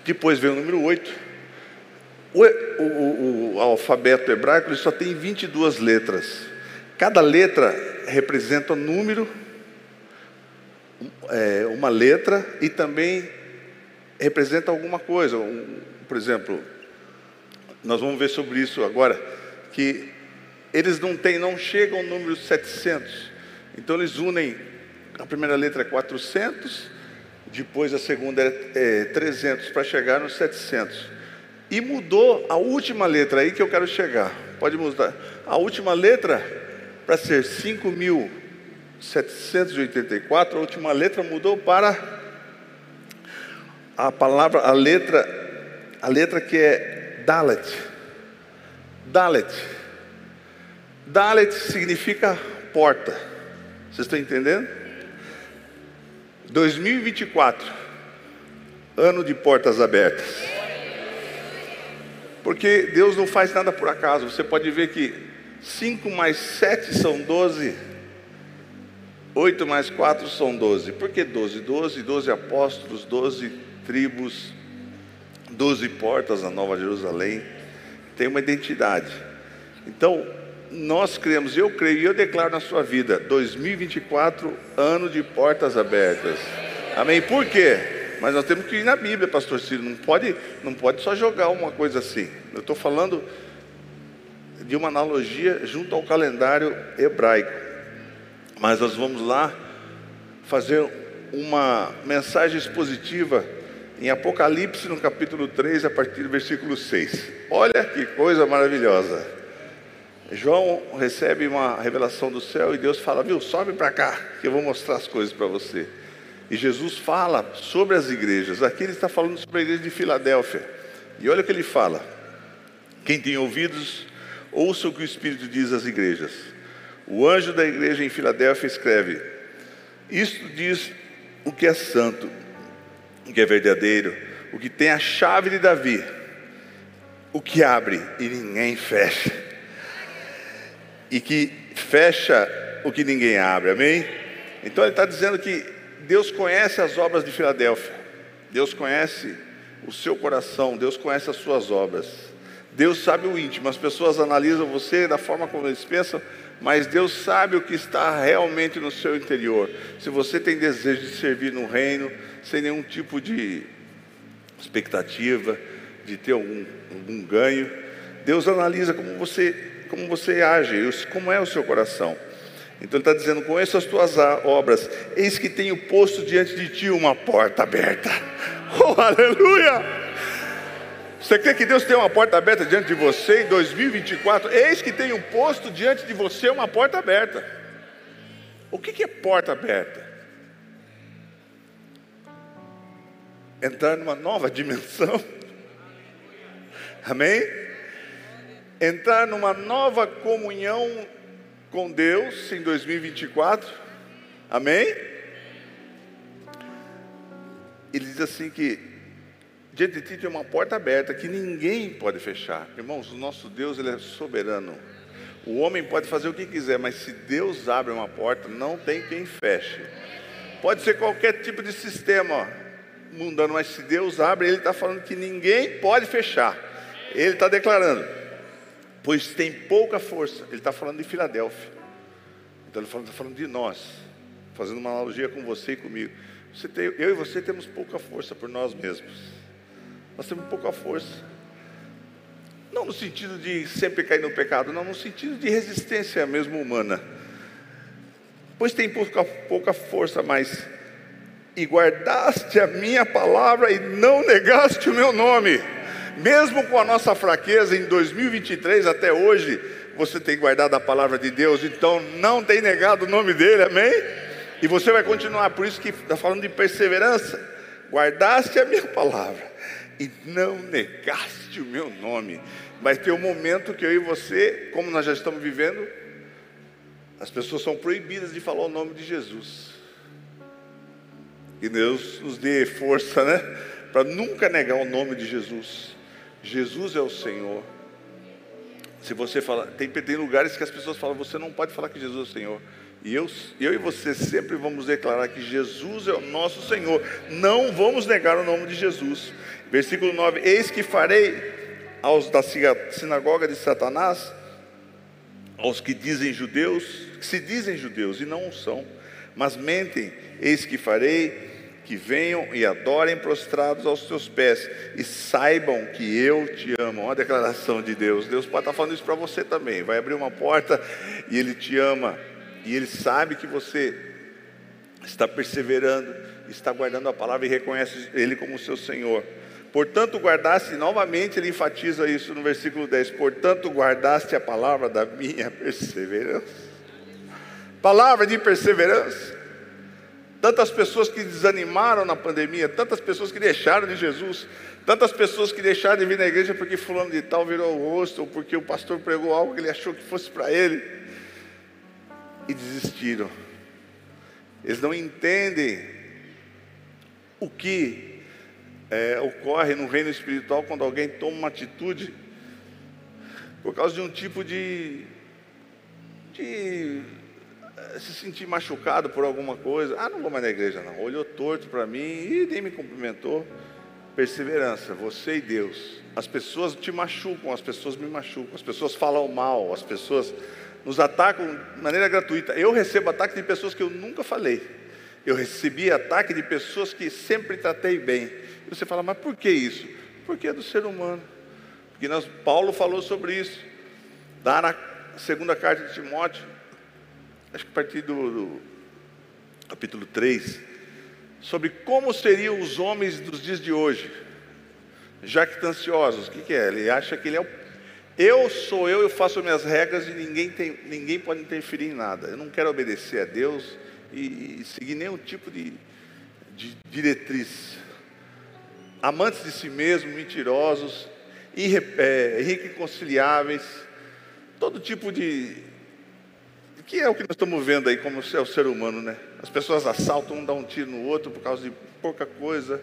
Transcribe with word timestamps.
depois 0.05 0.39
vem 0.39 0.53
o 0.53 0.57
número 0.57 0.83
8 0.83 1.27
o, 2.37 2.83
o, 2.83 3.55
o, 3.55 3.61
alfabeto 3.61 4.31
hebraico 4.31 4.75
só 4.77 4.91
tem 4.91 5.15
22 5.15 5.79
letras. 5.79 6.43
Cada 6.99 7.23
letra 7.23 7.75
representa 8.07 8.75
um 8.75 8.77
número, 8.77 9.27
é, 11.31 11.67
uma 11.67 11.89
letra 11.89 12.45
e 12.61 12.69
também 12.69 13.29
representa 14.19 14.71
alguma 14.71 14.99
coisa. 14.99 15.37
Um, 15.37 15.79
por 16.09 16.17
exemplo, 16.17 16.63
nós 17.85 18.01
vamos 18.01 18.19
ver 18.19 18.29
sobre 18.29 18.61
isso 18.61 18.83
agora, 18.83 19.21
que 19.73 20.09
eles 20.73 20.99
não 20.99 21.17
têm, 21.17 21.39
não 21.39 21.57
chegam 21.57 21.99
ao 21.99 22.05
número 22.05 22.37
700. 22.37 23.31
Então 23.79 23.97
eles 23.97 24.17
unem, 24.17 24.57
a 25.19 25.27
primeira 25.27 25.57
letra 25.57 25.83
é 25.83 25.85
400, 25.85 26.91
depois 27.53 27.95
a 27.95 27.99
segunda 27.99 28.43
é, 28.43 28.71
é 28.75 29.05
300 29.07 29.71
para 29.71 29.85
chegar 29.85 30.21
no 30.21 30.29
700. 30.29 31.11
E 31.71 31.81
mudou 31.81 32.47
a 32.49 32.57
última 32.57 33.07
letra 33.07 33.41
aí 33.41 33.53
que 33.53 33.61
eu 33.61 33.69
quero 33.69 33.87
chegar. 33.87 34.33
Pode 34.59 34.77
mudar. 34.77 35.15
A 35.45 35.57
última 35.57 35.93
letra 35.95 36.45
para 37.05 37.17
ser 37.17 37.45
5.784, 39.01 40.55
a 40.55 40.59
última 40.59 40.93
letra 40.93 41.23
mudou 41.23 41.57
para 41.57 41.97
a 43.97 44.13
palavra, 44.13 44.61
a 44.61 44.73
letra, 44.73 45.27
a 46.03 46.09
letra 46.09 46.41
que 46.41 46.57
é 46.57 47.23
Dalet. 47.25 47.67
Dalet. 49.07 49.53
Dalet 51.07 51.53
significa 51.53 52.39
porta. 52.73 53.13
Vocês 53.91 54.07
estão 54.07 54.19
entendendo? 54.19 54.69
2024, 56.51 57.67
ano 58.97 59.25
de 59.25 59.35
portas 59.35 59.81
abertas. 59.81 60.27
Porque 62.43 62.91
Deus 62.95 63.17
não 63.17 63.27
faz 63.27 63.53
nada 63.53 63.73
por 63.73 63.89
acaso. 63.89 64.31
Você 64.31 64.45
pode 64.45 64.71
ver 64.71 64.89
que 64.89 65.13
5 65.63 66.11
mais 66.11 66.37
7 66.37 66.97
são 66.97 67.21
12. 67.21 67.75
8 69.37 69.67
mais 69.67 69.91
4 69.91 70.27
são 70.29 70.57
12. 70.57 70.93
Por 70.93 71.11
que 71.11 71.23
12? 71.23 71.61
12, 71.61 72.03
12 72.03 72.31
apóstolos, 72.31 73.05
12 73.05 73.53
tribos, 73.87 74.51
12 75.51 75.91
portas 75.91 76.43
na 76.43 76.49
Nova 76.49 76.79
Jerusalém. 76.79 77.43
Tem 78.17 78.29
uma 78.29 78.41
identidade. 78.41 79.13
Então, 79.87 80.27
nós 80.71 81.19
cremos, 81.19 81.55
eu 81.55 81.69
creio 81.69 81.99
e 81.99 82.05
eu 82.07 82.15
declaro 82.15 82.51
na 82.51 82.61
sua 82.61 82.83
vida: 82.83 83.19
2024, 83.19 84.57
ano 84.75 85.11
de 85.11 85.23
portas 85.23 85.77
abertas. 85.77 86.39
Amém? 86.97 87.21
Por 87.21 87.45
quê? 87.45 88.17
Mas 88.23 88.35
nós 88.35 88.47
temos 88.47 88.65
que 88.65 88.77
ir 88.77 88.85
na 88.85 88.97
Bíblia, 88.97 89.29
pastor 89.29 89.61
Ciro. 89.61 89.83
Não 89.83 89.97
pode, 89.97 90.35
não 90.65 90.73
pode 90.73 91.03
só 91.03 91.15
jogar 91.15 91.51
uma 91.51 91.71
coisa 91.71 91.99
assim. 91.99 92.27
Eu 92.55 92.61
estou 92.61 92.75
falando 92.75 93.23
de 94.63 94.75
uma 94.75 94.89
analogia 94.89 95.61
junto 95.67 95.95
ao 95.95 96.03
calendário 96.03 96.75
hebraico. 96.97 97.67
Mas 98.61 98.81
nós 98.81 98.95
vamos 98.95 99.21
lá 99.21 99.55
fazer 100.45 100.89
uma 101.33 101.93
mensagem 102.05 102.57
expositiva 102.57 103.45
em 104.01 104.11
Apocalipse, 104.11 104.89
no 104.89 104.99
capítulo 104.99 105.49
3, 105.49 105.85
a 105.85 105.91
partir 105.91 106.23
do 106.23 106.29
versículo 106.29 106.77
6. 106.77 107.33
Olha 107.51 107.85
que 107.85 108.07
coisa 108.07 108.47
maravilhosa. 108.47 109.27
João 110.33 110.83
recebe 110.99 111.47
uma 111.47 111.81
revelação 111.81 112.33
do 112.33 112.41
céu 112.41 112.75
e 112.75 112.79
Deus 112.79 112.99
fala: 112.99 113.23
Viu, 113.23 113.41
sobe 113.41 113.73
para 113.75 113.91
cá, 113.91 114.19
que 114.41 114.47
eu 114.47 114.53
vou 114.53 114.63
mostrar 114.63 114.97
as 114.97 115.07
coisas 115.07 115.33
para 115.33 115.47
você. 115.47 115.87
E 116.51 116.57
Jesus 116.57 116.97
fala 116.99 117.53
sobre 117.55 117.97
as 117.97 118.11
igrejas. 118.11 118.63
Aqui 118.63 118.85
ele 118.85 118.93
está 118.93 119.09
falando 119.09 119.39
sobre 119.39 119.61
a 119.61 119.63
igreja 119.63 119.83
de 119.83 119.91
Filadélfia. 119.91 120.69
E 121.21 121.29
olha 121.29 121.43
o 121.43 121.45
que 121.45 121.53
ele 121.53 121.63
fala: 121.63 122.05
quem 123.05 123.21
tem 123.21 123.37
ouvidos, 123.37 124.07
ouça 124.51 124.89
o 124.89 124.93
que 124.93 125.03
o 125.03 125.05
Espírito 125.05 125.47
diz 125.47 125.73
às 125.73 125.85
igrejas. 125.85 126.56
O 127.07 127.29
anjo 127.29 127.53
da 127.53 127.65
igreja 127.65 128.05
em 128.05 128.09
Filadélfia 128.09 128.67
escreve: 128.67 129.21
Isto 130.11 130.49
diz 130.51 130.91
o 131.45 131.53
que 131.53 131.67
é 131.67 131.75
santo, 131.75 132.29
o 133.27 133.33
que 133.33 133.41
é 133.41 133.47
verdadeiro, 133.47 134.17
o 134.53 134.59
que 134.59 134.69
tem 134.69 134.91
a 134.91 134.99
chave 134.99 135.51
de 135.51 135.59
Davi, 135.59 136.03
o 137.33 137.41
que 137.41 137.63
abre 137.63 138.01
e 138.19 138.25
ninguém 138.25 138.75
fecha, 138.77 139.33
e 141.11 141.21
que 141.21 141.53
fecha 141.75 142.49
o 142.85 142.91
que 142.91 143.05
ninguém 143.05 143.39
abre, 143.39 143.71
amém? 143.71 144.07
Então 144.65 144.83
ele 144.83 144.91
está 144.91 145.07
dizendo 145.07 145.39
que 145.39 145.65
Deus 146.07 146.31
conhece 146.31 146.81
as 146.81 146.99
obras 146.99 147.25
de 147.25 147.31
Filadélfia. 147.31 147.95
Deus 148.51 148.73
conhece 148.73 149.37
o 149.87 149.93
seu 149.93 150.17
coração, 150.17 150.77
Deus 150.77 150.97
conhece 150.97 151.31
as 151.31 151.37
suas 151.37 151.71
obras. 151.71 152.07
Deus 152.73 152.99
sabe 152.99 153.27
o 153.27 153.39
íntimo. 153.39 153.69
As 153.69 153.77
pessoas 153.77 154.21
analisam 154.21 154.67
você 154.67 155.09
da 155.09 155.19
forma 155.19 155.47
como 155.47 155.67
eles 155.67 155.85
pensam, 155.85 156.21
mas 156.61 156.87
Deus 156.87 157.13
sabe 157.13 157.57
o 157.57 157.61
que 157.61 157.75
está 157.75 158.23
realmente 158.23 158.81
no 158.81 158.91
seu 158.91 159.17
interior. 159.17 159.71
Se 160.01 160.09
você 160.09 160.41
tem 160.41 160.57
desejo 160.59 161.03
de 161.03 161.17
servir 161.17 161.53
no 161.53 161.67
reino, 161.67 162.11
sem 162.43 162.63
nenhum 162.63 162.83
tipo 162.83 163.21
de 163.21 163.63
expectativa, 164.59 165.59
de 166.05 166.17
ter 166.17 166.33
algum, 166.33 166.65
algum 166.91 167.23
ganho, 167.23 167.71
Deus 168.25 168.49
analisa 168.49 168.95
como 168.95 169.17
você, 169.19 169.55
como 169.89 170.09
você 170.09 170.43
age, 170.43 171.07
como 171.13 171.31
é 171.31 171.39
o 171.39 171.47
seu 171.47 171.63
coração. 171.63 172.17
Então 172.81 172.99
ele 173.01 173.09
está 173.09 173.15
dizendo: 173.15 173.43
Conheço 173.43 173.77
as 173.77 173.85
tuas 173.85 174.17
obras, 174.45 174.89
eis 175.17 175.39
que 175.39 175.49
tenho 175.49 175.77
posto 175.77 176.25
diante 176.25 176.55
de 176.57 176.69
ti 176.69 176.91
uma 176.91 177.15
porta 177.15 177.63
aberta. 177.63 178.11
Oh, 178.79 179.01
aleluia! 179.01 179.81
Você 181.21 181.39
crê 181.39 181.55
que 181.55 181.65
Deus 181.65 181.85
tem 181.85 181.97
uma 181.97 182.11
porta 182.11 182.37
aberta 182.37 182.65
diante 182.65 182.89
de 182.89 182.95
você 182.95 183.43
em 183.43 183.49
2024? 183.49 184.53
Eis 184.53 184.83
que 184.83 184.93
tenho 184.93 185.21
posto 185.23 185.71
diante 185.71 186.05
de 186.07 186.13
você 186.13 186.49
uma 186.51 186.69
porta 186.69 186.99
aberta. 186.99 187.45
O 188.71 188.79
que 188.79 189.03
é 189.03 189.07
porta 189.07 189.53
aberta? 189.53 190.05
Entrar 193.63 193.97
numa 193.97 194.15
nova 194.15 194.51
dimensão. 194.51 195.23
Amém? 197.05 197.43
Entrar 198.79 199.27
numa 199.27 199.55
nova 199.55 200.07
comunhão 200.07 201.07
com 201.71 201.91
Deus 201.91 202.53
em 202.53 202.63
2024. 202.63 203.73
Amém? 204.51 204.87
Ele 207.93 208.05
diz 208.05 208.21
assim 208.21 208.51
que 208.51 208.96
diante 209.77 210.01
de 210.01 210.01
ti 210.01 210.17
tem 210.17 210.29
uma 210.29 210.43
porta 210.43 210.75
aberta 210.75 211.13
que 211.13 211.29
ninguém 211.29 211.91
pode 211.91 212.19
fechar. 212.19 212.67
Irmãos, 212.79 213.13
o 213.13 213.15
nosso 213.15 213.51
Deus 213.51 213.79
ele 213.79 213.91
é 213.91 213.99
soberano. 213.99 214.75
O 215.45 215.59
homem 215.59 215.85
pode 215.85 216.09
fazer 216.09 216.29
o 216.29 216.35
que 216.35 216.47
quiser, 216.47 216.79
mas 216.79 216.95
se 216.95 217.13
Deus 217.13 217.69
abre 217.69 217.93
uma 217.93 218.09
porta, 218.09 218.49
não 218.49 218.79
tem 218.79 219.03
quem 219.03 219.27
feche. 219.27 219.85
Pode 220.63 220.81
ser 220.81 220.97
qualquer 220.97 221.43
tipo 221.43 221.63
de 221.63 221.75
sistema 221.75 222.51
mundano, 223.13 223.53
mas 223.53 223.67
se 223.67 223.83
Deus 223.83 224.19
abre, 224.19 224.49
Ele 224.49 224.57
está 224.57 224.73
falando 224.73 225.03
que 225.03 225.15
ninguém 225.15 225.79
pode 225.79 226.07
fechar. 226.07 226.57
Ele 227.15 227.35
está 227.35 227.47
declarando, 227.47 228.03
pois 229.03 229.29
tem 229.29 229.53
pouca 229.53 229.99
força. 229.99 230.45
Ele 230.49 230.57
está 230.57 230.73
falando 230.73 230.97
de 230.97 231.05
Filadélfia. 231.05 231.71
Então 232.71 232.81
ele 232.81 232.87
está 232.87 232.93
falando, 232.93 233.13
falando 233.13 233.35
de 233.37 233.47
nós, 233.47 233.93
fazendo 234.55 234.79
uma 234.79 234.91
analogia 234.91 235.29
com 235.29 235.43
você 235.45 235.73
e 235.73 235.77
comigo. 235.77 236.13
Você 236.55 236.67
tem, 236.67 236.87
eu 236.87 237.11
e 237.11 237.13
você 237.13 237.43
temos 237.43 237.67
pouca 237.67 237.99
força 237.99 238.35
por 238.35 238.49
nós 238.49 238.73
mesmos. 238.73 239.36
Nós 240.17 240.27
temos 240.27 240.47
pouca 240.47 240.73
força. 240.73 241.25
Não 242.73 242.87
no 242.87 242.93
sentido 242.93 243.39
de 243.39 243.67
sempre 243.69 244.05
cair 244.05 244.21
no 244.21 244.31
pecado, 244.31 244.73
não, 244.73 244.85
no 244.85 244.95
sentido 244.95 245.37
de 245.37 245.49
resistência 245.49 246.27
mesmo 246.27 246.61
humana. 246.61 247.01
Pois 248.59 248.73
tem 248.73 248.89
pouca, 248.89 249.23
pouca 249.25 249.73
força, 249.73 250.23
mas 250.23 250.67
e 251.55 251.65
guardaste 251.65 252.61
a 252.61 252.67
minha 252.67 253.05
palavra 253.05 253.71
e 253.71 253.79
não 253.79 254.27
negaste 254.27 254.91
o 254.91 254.95
meu 254.95 255.13
nome. 255.13 255.61
Mesmo 256.19 256.65
com 256.65 256.79
a 256.79 256.85
nossa 256.85 257.15
fraqueza 257.15 257.77
em 257.77 257.85
2023 257.85 258.87
até 258.87 259.13
hoje, 259.13 259.61
você 259.97 260.19
tem 260.21 260.39
guardado 260.39 260.75
a 260.75 260.81
palavra 260.81 261.19
de 261.19 261.31
Deus, 261.31 261.63
então 261.65 262.01
não 262.19 262.43
tem 262.43 262.61
negado 262.61 263.05
o 263.05 263.09
nome 263.09 263.35
dele, 263.35 263.65
amém? 263.65 263.93
E 264.63 264.67
você 264.67 264.91
vai 264.91 265.03
continuar, 265.03 265.51
por 265.51 265.67
isso 265.67 265.81
que 265.81 265.91
está 265.91 266.17
falando 266.17 266.43
de 266.43 266.49
perseverança. 266.49 267.39
Guardaste 267.91 268.59
a 268.59 268.65
minha 268.65 268.83
palavra 268.83 269.56
e 269.99 270.11
não 270.25 270.59
negaste 270.59 271.61
o 271.61 271.65
meu 271.65 271.91
nome. 271.91 272.41
Vai 272.83 272.97
ter 272.97 273.11
um 273.11 273.19
momento 273.19 273.75
que 273.75 273.85
eu 273.85 273.93
e 273.93 273.99
você, 273.99 274.71
como 274.73 274.91
nós 274.91 275.07
já 275.07 275.13
estamos 275.13 275.43
vivendo, 275.43 275.87
as 277.19 277.31
pessoas 277.31 277.63
são 277.63 277.77
proibidas 277.77 278.33
de 278.33 278.41
falar 278.41 278.65
o 278.65 278.69
nome 278.69 278.95
de 278.95 279.05
Jesus. 279.05 279.75
Que 281.61 281.69
Deus 281.69 282.21
nos 282.21 282.37
dê 282.37 282.67
força, 282.67 283.25
né? 283.25 283.39
Para 283.93 284.05
nunca 284.05 284.49
negar 284.49 284.77
o 284.77 284.85
nome 284.85 285.17
de 285.17 285.27
Jesus. 285.27 285.97
Jesus 286.43 286.95
é 286.95 287.01
o 287.01 287.09
Senhor. 287.09 287.63
Se 289.01 289.15
você 289.15 289.41
fala, 289.41 289.67
tem, 289.67 289.89
tem 289.89 290.17
lugares 290.17 290.57
que 290.57 290.63
as 290.63 290.71
pessoas 290.71 290.97
falam, 290.97 291.17
você 291.17 291.39
não 291.39 291.51
pode 291.51 291.73
falar 291.73 291.89
que 291.89 291.99
Jesus 291.99 292.29
é 292.29 292.31
o 292.31 292.33
Senhor. 292.33 292.63
E 293.05 293.15
eu, 293.15 293.31
eu 293.61 293.73
e 293.73 293.79
você 293.79 294.13
sempre 294.15 294.57
vamos 294.57 294.87
declarar 294.87 295.29
que 295.29 295.41
Jesus 295.41 296.09
é 296.09 296.13
o 296.13 296.21
nosso 296.21 296.67
Senhor. 296.69 297.01
Não 297.31 297.73
vamos 297.73 298.05
negar 298.05 298.37
o 298.37 298.45
nome 298.45 298.67
de 298.67 298.75
Jesus. 298.75 299.33
Versículo 299.71 300.13
9: 300.13 300.41
Eis 300.45 300.71
que 300.71 300.83
farei 300.83 301.55
aos 302.03 302.31
da 302.31 302.43
sinagoga 302.43 303.49
de 303.49 303.57
Satanás, 303.57 304.33
aos 305.59 305.81
que 305.81 305.95
dizem 305.95 306.33
judeus, 306.33 306.85
que 307.19 307.27
se 307.27 307.41
dizem 307.41 307.77
judeus 307.77 308.21
e 308.21 308.25
não 308.25 308.53
são, 308.53 308.85
mas 309.35 309.57
mentem, 309.57 310.13
eis 310.41 310.65
que 310.65 310.79
farei 310.79 311.57
que 311.87 311.97
venham 311.97 312.49
e 312.53 312.67
adorem 312.67 313.17
prostrados 313.17 313.87
aos 313.87 314.03
teus 314.03 314.29
pés 314.29 314.69
e 314.97 315.05
saibam 315.05 315.87
que 315.87 316.19
eu 316.19 316.47
te 316.55 316.75
amo. 316.79 317.03
Uma 317.03 317.15
declaração 317.15 317.81
de 317.81 317.95
Deus. 317.95 318.27
Deus 318.27 318.45
pode 318.45 318.63
estar 318.63 318.73
falando 318.73 318.93
isso 318.93 319.05
para 319.05 319.15
você 319.15 319.45
também. 319.45 319.85
Vai 319.85 319.97
abrir 319.97 320.15
uma 320.15 320.31
porta 320.31 320.83
e 321.31 321.39
Ele 321.39 321.55
te 321.55 321.79
ama. 321.79 322.19
E 322.65 322.75
Ele 322.75 322.87
sabe 322.87 323.37
que 323.37 323.47
você 323.47 323.95
está 325.05 325.29
perseverando, 325.29 326.13
está 326.49 326.73
guardando 326.73 327.09
a 327.09 327.13
palavra 327.13 327.47
e 327.47 327.49
reconhece 327.49 328.11
Ele 328.13 328.35
como 328.35 328.59
seu 328.59 328.77
Senhor. 328.77 329.23
Portanto, 329.77 330.19
guardaste, 330.19 330.75
novamente 330.75 331.39
ele 331.39 331.51
enfatiza 331.51 332.09
isso 332.09 332.35
no 332.35 332.43
versículo 332.43 332.87
10: 332.87 333.11
Portanto, 333.11 333.69
guardaste 333.69 334.35
a 334.35 334.41
palavra 334.41 334.89
da 334.89 335.05
minha 335.05 335.51
perseverança. 335.51 336.47
Palavra 337.83 338.27
de 338.27 338.39
perseverança. 338.39 339.37
Tantas 340.41 340.71
pessoas 340.71 341.11
que 341.11 341.23
desanimaram 341.23 342.07
na 342.07 342.17
pandemia, 342.17 342.71
tantas 342.71 343.01
pessoas 343.01 343.31
que 343.31 343.39
deixaram 343.39 343.87
de 343.87 343.97
Jesus, 343.97 344.47
tantas 344.87 345.13
pessoas 345.13 345.53
que 345.53 345.61
deixaram 345.61 345.99
de 345.99 346.07
vir 346.07 346.17
na 346.17 346.27
igreja 346.27 346.55
porque 346.55 346.79
fulano 346.79 347.11
de 347.11 347.21
tal 347.21 347.45
virou 347.45 347.79
o 347.79 347.91
rosto, 347.91 348.23
ou 348.23 348.27
porque 348.27 348.57
o 348.57 348.63
pastor 348.63 348.99
pregou 349.01 349.35
algo 349.35 349.53
que 349.53 349.61
ele 349.61 349.69
achou 349.69 349.93
que 349.93 350.05
fosse 350.05 350.31
para 350.31 350.51
ele, 350.51 350.83
e 352.49 352.55
desistiram. 352.55 353.29
Eles 354.65 354.81
não 354.81 354.95
entendem 354.95 355.87
o 357.39 357.51
que 357.51 358.06
é, 358.91 359.21
ocorre 359.21 359.75
no 359.75 359.87
reino 359.87 360.11
espiritual 360.11 360.63
quando 360.63 360.85
alguém 360.85 361.09
toma 361.09 361.37
uma 361.37 361.49
atitude 361.49 362.15
por 363.63 363.75
causa 363.75 363.95
de 363.95 364.01
um 364.01 364.09
tipo 364.09 364.45
de, 364.45 365.05
de 366.33 367.03
se 367.99 368.15
sentir 368.15 368.47
machucado 368.47 369.11
por 369.11 369.25
alguma 369.25 369.57
coisa, 369.57 369.97
ah, 369.99 370.09
não 370.09 370.21
vou 370.21 370.31
mais 370.31 370.45
na 370.45 370.51
igreja 370.51 370.81
não. 370.83 371.01
Olhou 371.03 371.25
torto 371.25 371.67
para 371.69 371.87
mim 371.87 371.99
e 371.99 372.47
nem 372.49 372.63
me 372.63 372.71
cumprimentou. 372.71 373.47
Perseverança, 374.15 374.95
você 374.95 375.39
e 375.39 375.41
Deus. 375.41 376.01
As 376.15 376.27
pessoas 376.27 376.75
te 376.75 376.91
machucam, 376.91 377.53
as 377.53 377.61
pessoas 377.61 377.97
me 377.97 378.07
machucam, 378.07 378.55
as 378.55 378.63
pessoas 378.63 378.95
falam 378.95 379.29
mal, 379.29 379.75
as 379.75 379.83
pessoas 379.83 380.33
nos 380.85 381.01
atacam 381.01 381.59
de 381.75 381.83
maneira 381.83 382.09
gratuita. 382.09 382.53
Eu 382.53 382.73
recebo 382.73 383.11
ataque 383.11 383.35
de 383.35 383.43
pessoas 383.43 383.75
que 383.75 383.83
eu 383.83 383.91
nunca 383.91 384.23
falei. 384.23 384.86
Eu 385.27 385.35
recebi 385.35 385.91
ataque 385.91 386.33
de 386.33 386.43
pessoas 386.45 386.95
que 386.95 387.11
sempre 387.11 387.57
tratei 387.57 387.99
bem. 387.99 388.27
E 388.65 388.71
você 388.71 388.87
fala, 388.87 389.03
mas 389.03 389.19
por 389.19 389.35
que 389.35 389.51
isso? 389.51 389.85
Porque 390.25 390.47
é 390.47 390.53
do 390.53 390.63
ser 390.63 390.87
humano. 390.87 391.21
Porque 391.91 392.07
nós, 392.07 392.25
Paulo 392.45 392.73
falou 392.73 393.03
sobre 393.03 393.35
isso. 393.35 393.61
Lá 394.45 394.63
na 394.63 394.75
segunda 395.19 395.57
carta 395.57 395.85
de 395.85 395.95
Timóteo, 395.95 396.45
acho 397.53 397.65
que 397.65 397.71
a 397.73 397.75
partir 397.75 398.03
do, 398.03 398.31
do 398.31 398.63
capítulo 399.69 400.07
3, 400.07 400.61
sobre 401.41 401.71
como 401.71 402.15
seriam 402.15 402.61
os 402.61 402.79
homens 402.79 403.19
dos 403.19 403.43
dias 403.43 403.61
de 403.61 403.73
hoje, 403.73 404.09
jactanciosos. 405.25 406.29
O 406.29 406.31
que, 406.31 406.43
que 406.43 406.55
é? 406.55 406.69
Ele 406.69 406.89
acha 406.89 407.17
que 407.17 407.27
ele 407.27 407.37
é 407.37 407.41
o. 407.41 407.47
Eu 408.17 408.49
sou 408.49 408.89
eu, 408.89 409.03
eu 409.03 409.11
faço 409.11 409.43
minhas 409.43 409.65
regras 409.65 410.07
e 410.07 410.13
ninguém, 410.13 410.51
tem, 410.51 410.79
ninguém 410.87 411.19
pode 411.19 411.41
interferir 411.41 411.87
em 411.91 411.95
nada. 411.95 412.29
Eu 412.29 412.37
não 412.37 412.49
quero 412.49 412.71
obedecer 412.71 413.21
a 413.21 413.25
Deus 413.25 413.77
e, 414.13 414.65
seguir 414.65 414.95
nenhum 414.95 415.17
tipo 415.17 415.51
de, 415.51 415.73
de 416.57 416.77
diretriz. 416.91 417.77
Amantes 419.03 419.45
de 419.45 419.53
si 419.53 419.69
mesmos, 419.69 420.15
mentirosos, 420.15 421.09
irre, 421.57 421.83
é, 421.99 422.41
irreconciliáveis, 422.41 423.63
todo 424.59 424.81
tipo 424.81 425.13
de, 425.13 425.57
que 426.87 427.01
é 427.01 427.09
o 427.09 427.15
que 427.15 427.23
nós 427.23 427.33
estamos 427.33 427.65
vendo 427.65 427.89
aí 427.89 427.97
como 427.97 428.21
é 428.21 428.41
o 428.41 428.47
ser 428.47 428.67
humano, 428.67 429.03
né? 429.03 429.17
As 429.43 429.51
pessoas 429.51 429.87
assaltam, 429.87 430.39
um 430.39 430.45
dá 430.45 430.53
um 430.53 430.63
tiro 430.63 430.91
no 430.91 431.03
outro 431.03 431.31
por 431.31 431.43
causa 431.43 431.65
de 431.65 431.73
pouca 432.01 432.25
coisa. 432.25 432.81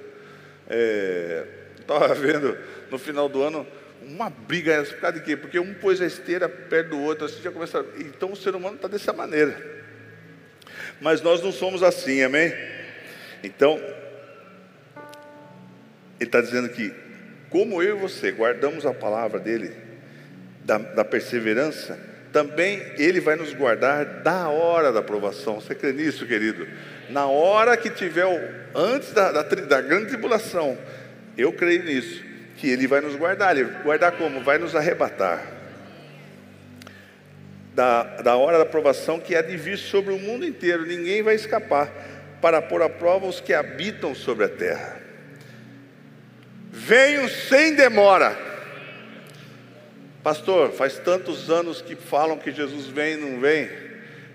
É, 0.69 1.47
Estava 1.79 2.11
vendo 2.15 2.57
no 2.91 2.97
final 2.97 3.29
do 3.29 3.41
ano 3.41 3.65
uma 4.01 4.29
briga, 4.29 4.83
por 4.83 4.99
causa 4.99 5.19
de 5.19 5.25
quê? 5.25 5.37
Porque 5.37 5.57
um 5.57 5.73
pôs 5.73 6.01
a 6.01 6.05
esteira 6.05 6.49
perto 6.49 6.89
do 6.89 6.99
outro, 6.99 7.25
assim 7.25 7.41
já 7.41 7.51
começa. 7.51 7.85
Então 7.99 8.33
o 8.33 8.35
ser 8.35 8.53
humano 8.53 8.75
está 8.75 8.87
dessa 8.87 9.13
maneira. 9.13 9.82
Mas 11.01 11.21
nós 11.21 11.41
não 11.41 11.51
somos 11.51 11.83
assim, 11.83 12.21
amém? 12.23 12.53
Então, 13.43 13.77
ele 16.19 16.29
está 16.29 16.39
dizendo 16.39 16.69
que, 16.69 16.93
como 17.49 17.81
eu 17.83 17.97
e 17.97 17.99
você 17.99 18.31
guardamos 18.31 18.85
a 18.85 18.93
palavra 18.93 19.39
dele, 19.39 19.75
da, 20.63 20.77
da 20.77 21.05
perseverança, 21.05 21.99
também 22.33 22.81
Ele 22.97 23.19
vai 23.19 23.35
nos 23.35 23.53
guardar 23.53 24.05
da 24.23 24.49
hora 24.49 24.91
da 24.91 25.03
provação. 25.03 25.61
Você 25.61 25.75
crê 25.75 25.93
nisso, 25.93 26.25
querido? 26.25 26.67
Na 27.09 27.27
hora 27.27 27.77
que 27.77 27.89
tiver, 27.91 28.25
antes 28.73 29.13
da, 29.13 29.31
da, 29.31 29.43
da 29.43 29.81
grande 29.81 30.07
tribulação, 30.07 30.77
eu 31.37 31.53
creio 31.53 31.83
nisso, 31.83 32.23
que 32.57 32.69
Ele 32.69 32.87
vai 32.87 33.01
nos 33.01 33.15
guardar. 33.15 33.55
Ele 33.55 33.69
guardar 33.83 34.13
como? 34.13 34.43
Vai 34.43 34.57
nos 34.57 34.75
arrebatar. 34.75 35.45
Da, 37.73 38.03
da 38.21 38.35
hora 38.35 38.59
da 38.59 38.65
provação 38.65 39.19
que 39.19 39.35
há 39.35 39.41
de 39.41 39.57
vir 39.57 39.77
sobre 39.77 40.13
o 40.13 40.19
mundo 40.19 40.45
inteiro, 40.45 40.85
ninguém 40.85 41.23
vai 41.23 41.33
escapar, 41.33 41.91
para 42.39 42.61
pôr 42.61 42.81
à 42.81 42.89
prova 42.89 43.25
os 43.25 43.39
que 43.39 43.53
habitam 43.53 44.13
sobre 44.13 44.45
a 44.45 44.49
terra. 44.49 45.01
Venho 46.71 47.27
sem 47.29 47.75
demora. 47.75 48.37
Pastor, 50.23 50.71
faz 50.71 50.97
tantos 50.99 51.49
anos 51.49 51.81
que 51.81 51.95
falam 51.95 52.37
que 52.37 52.51
Jesus 52.51 52.87
vem 52.87 53.13
e 53.13 53.17
não 53.17 53.39
vem. 53.39 53.69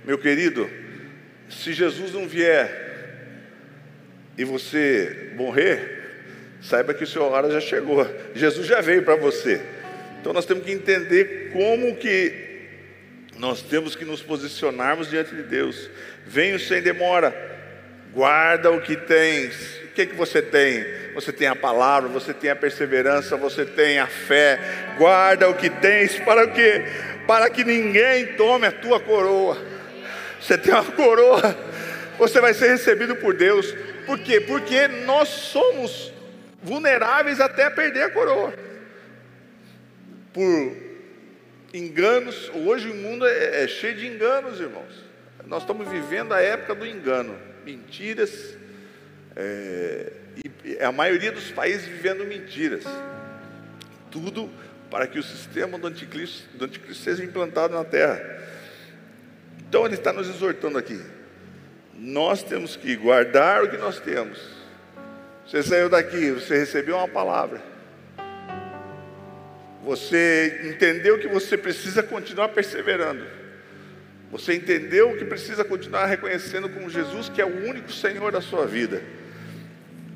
Meu 0.05 0.19
querido, 0.19 0.69
se 1.49 1.73
Jesus 1.73 2.13
não 2.13 2.29
vier 2.29 2.89
e 4.37 4.45
você 4.45 5.33
morrer, 5.35 5.99
saiba 6.61 6.95
que 6.95 7.05
a 7.05 7.07
sua 7.07 7.25
hora 7.25 7.51
já 7.51 7.61
chegou. 7.61 8.07
Jesus 8.35 8.67
já 8.67 8.81
veio 8.81 9.03
para 9.03 9.17
você. 9.17 9.61
Então 10.21 10.33
nós 10.33 10.47
temos 10.47 10.65
que 10.65 10.73
entender 10.73 11.51
como 11.53 11.97
que 11.97 12.48
nós 13.39 13.63
temos 13.63 13.95
que 13.95 14.05
nos 14.05 14.21
posicionarmos 14.21 15.09
diante 15.09 15.35
de 15.35 15.45
Deus. 15.45 15.89
Venho 16.27 16.59
sem 16.59 16.83
demora. 16.83 17.35
Guarda 18.13 18.71
o 18.71 18.81
que 18.81 18.97
tens. 18.97 19.55
O 19.85 19.89
que, 19.95 20.07
que 20.07 20.17
você 20.17 20.43
tem? 20.43 20.85
Você 21.15 21.33
tem 21.33 21.47
a 21.47 21.55
palavra, 21.55 22.09
você 22.09 22.35
tem 22.35 22.51
a 22.51 22.57
perseverança, 22.57 23.37
você 23.37 23.65
tem 23.65 24.01
a 24.01 24.09
fé. 24.09 24.59
Guarda 24.99 25.49
o 25.49 25.55
que 25.55 25.71
tens 25.71 26.19
para 26.19 26.47
o 26.47 26.53
quê? 26.53 26.85
Para 27.27 27.49
que 27.49 27.63
ninguém 27.63 28.35
tome 28.35 28.67
a 28.67 28.73
tua 28.73 28.99
coroa. 28.99 29.57
Você 30.41 30.59
tem 30.59 30.73
uma 30.75 30.85
coroa, 30.85 31.57
você 32.19 32.41
vai 32.41 32.55
ser 32.55 32.69
recebido 32.69 33.15
por 33.17 33.35
Deus. 33.35 33.73
Por 34.05 34.19
quê? 34.19 34.41
Porque 34.41 34.89
nós 34.89 35.29
somos 35.29 36.13
vulneráveis 36.63 37.41
até 37.41 37.71
perder 37.71 38.03
a 38.03 38.11
coroa. 38.11 38.53
Por 40.33 40.88
enganos, 41.73 42.51
hoje 42.55 42.91
o 42.91 42.95
mundo 42.95 43.27
é, 43.27 43.65
é 43.65 43.69
cheio 43.69 43.95
de 43.97 44.07
enganos, 44.07 44.61
irmãos. 44.61 45.05
Nós 45.47 45.63
estamos 45.63 45.89
vivendo 45.89 46.33
a 46.33 46.41
época 46.41 46.75
do 46.75 46.87
engano, 46.87 47.37
mentiras, 47.65 48.57
é, 49.35 50.13
e 50.65 50.83
a 50.83 50.93
maioria 50.93 51.33
dos 51.33 51.51
países 51.51 51.87
vivendo 51.87 52.25
mentiras. 52.25 52.85
Tudo 54.11 54.51
para 54.91 55.07
que 55.07 55.19
o 55.19 55.23
sistema 55.23 55.79
do 55.79 55.87
anticristo, 55.87 56.57
do 56.57 56.65
anticristo 56.65 57.03
seja 57.03 57.25
implantado 57.25 57.75
na 57.75 57.85
terra. 57.85 58.21
Então 59.69 59.85
ele 59.85 59.95
está 59.95 60.13
nos 60.13 60.29
exortando 60.29 60.79
aqui. 60.79 61.01
Nós 61.95 62.43
temos 62.43 62.77
que 62.77 62.97
guardar 62.97 63.65
o 63.65 63.71
que 63.71 63.77
nós 63.77 64.01
temos. 64.01 64.39
Você 65.47 65.63
saiu 65.63 65.89
daqui, 65.89 66.31
você 66.31 66.59
recebeu 66.59 66.97
uma 66.97 67.09
palavra. 67.09 67.61
Você 69.89 70.61
entendeu 70.65 71.19
que 71.19 71.27
você 71.27 71.57
precisa 71.57 72.03
continuar 72.03 72.51
perseverando. 72.51 73.25
Você 74.31 74.53
entendeu 74.53 75.17
que 75.17 75.25
precisa 75.25 75.65
continuar 75.65 76.05
reconhecendo 76.05 76.69
como 76.69 76.91
Jesus 76.91 77.31
que 77.31 77.41
é 77.41 77.45
o 77.47 77.67
único 77.67 77.91
Senhor 77.91 78.31
da 78.31 78.43
sua 78.43 78.67
vida. 78.67 79.03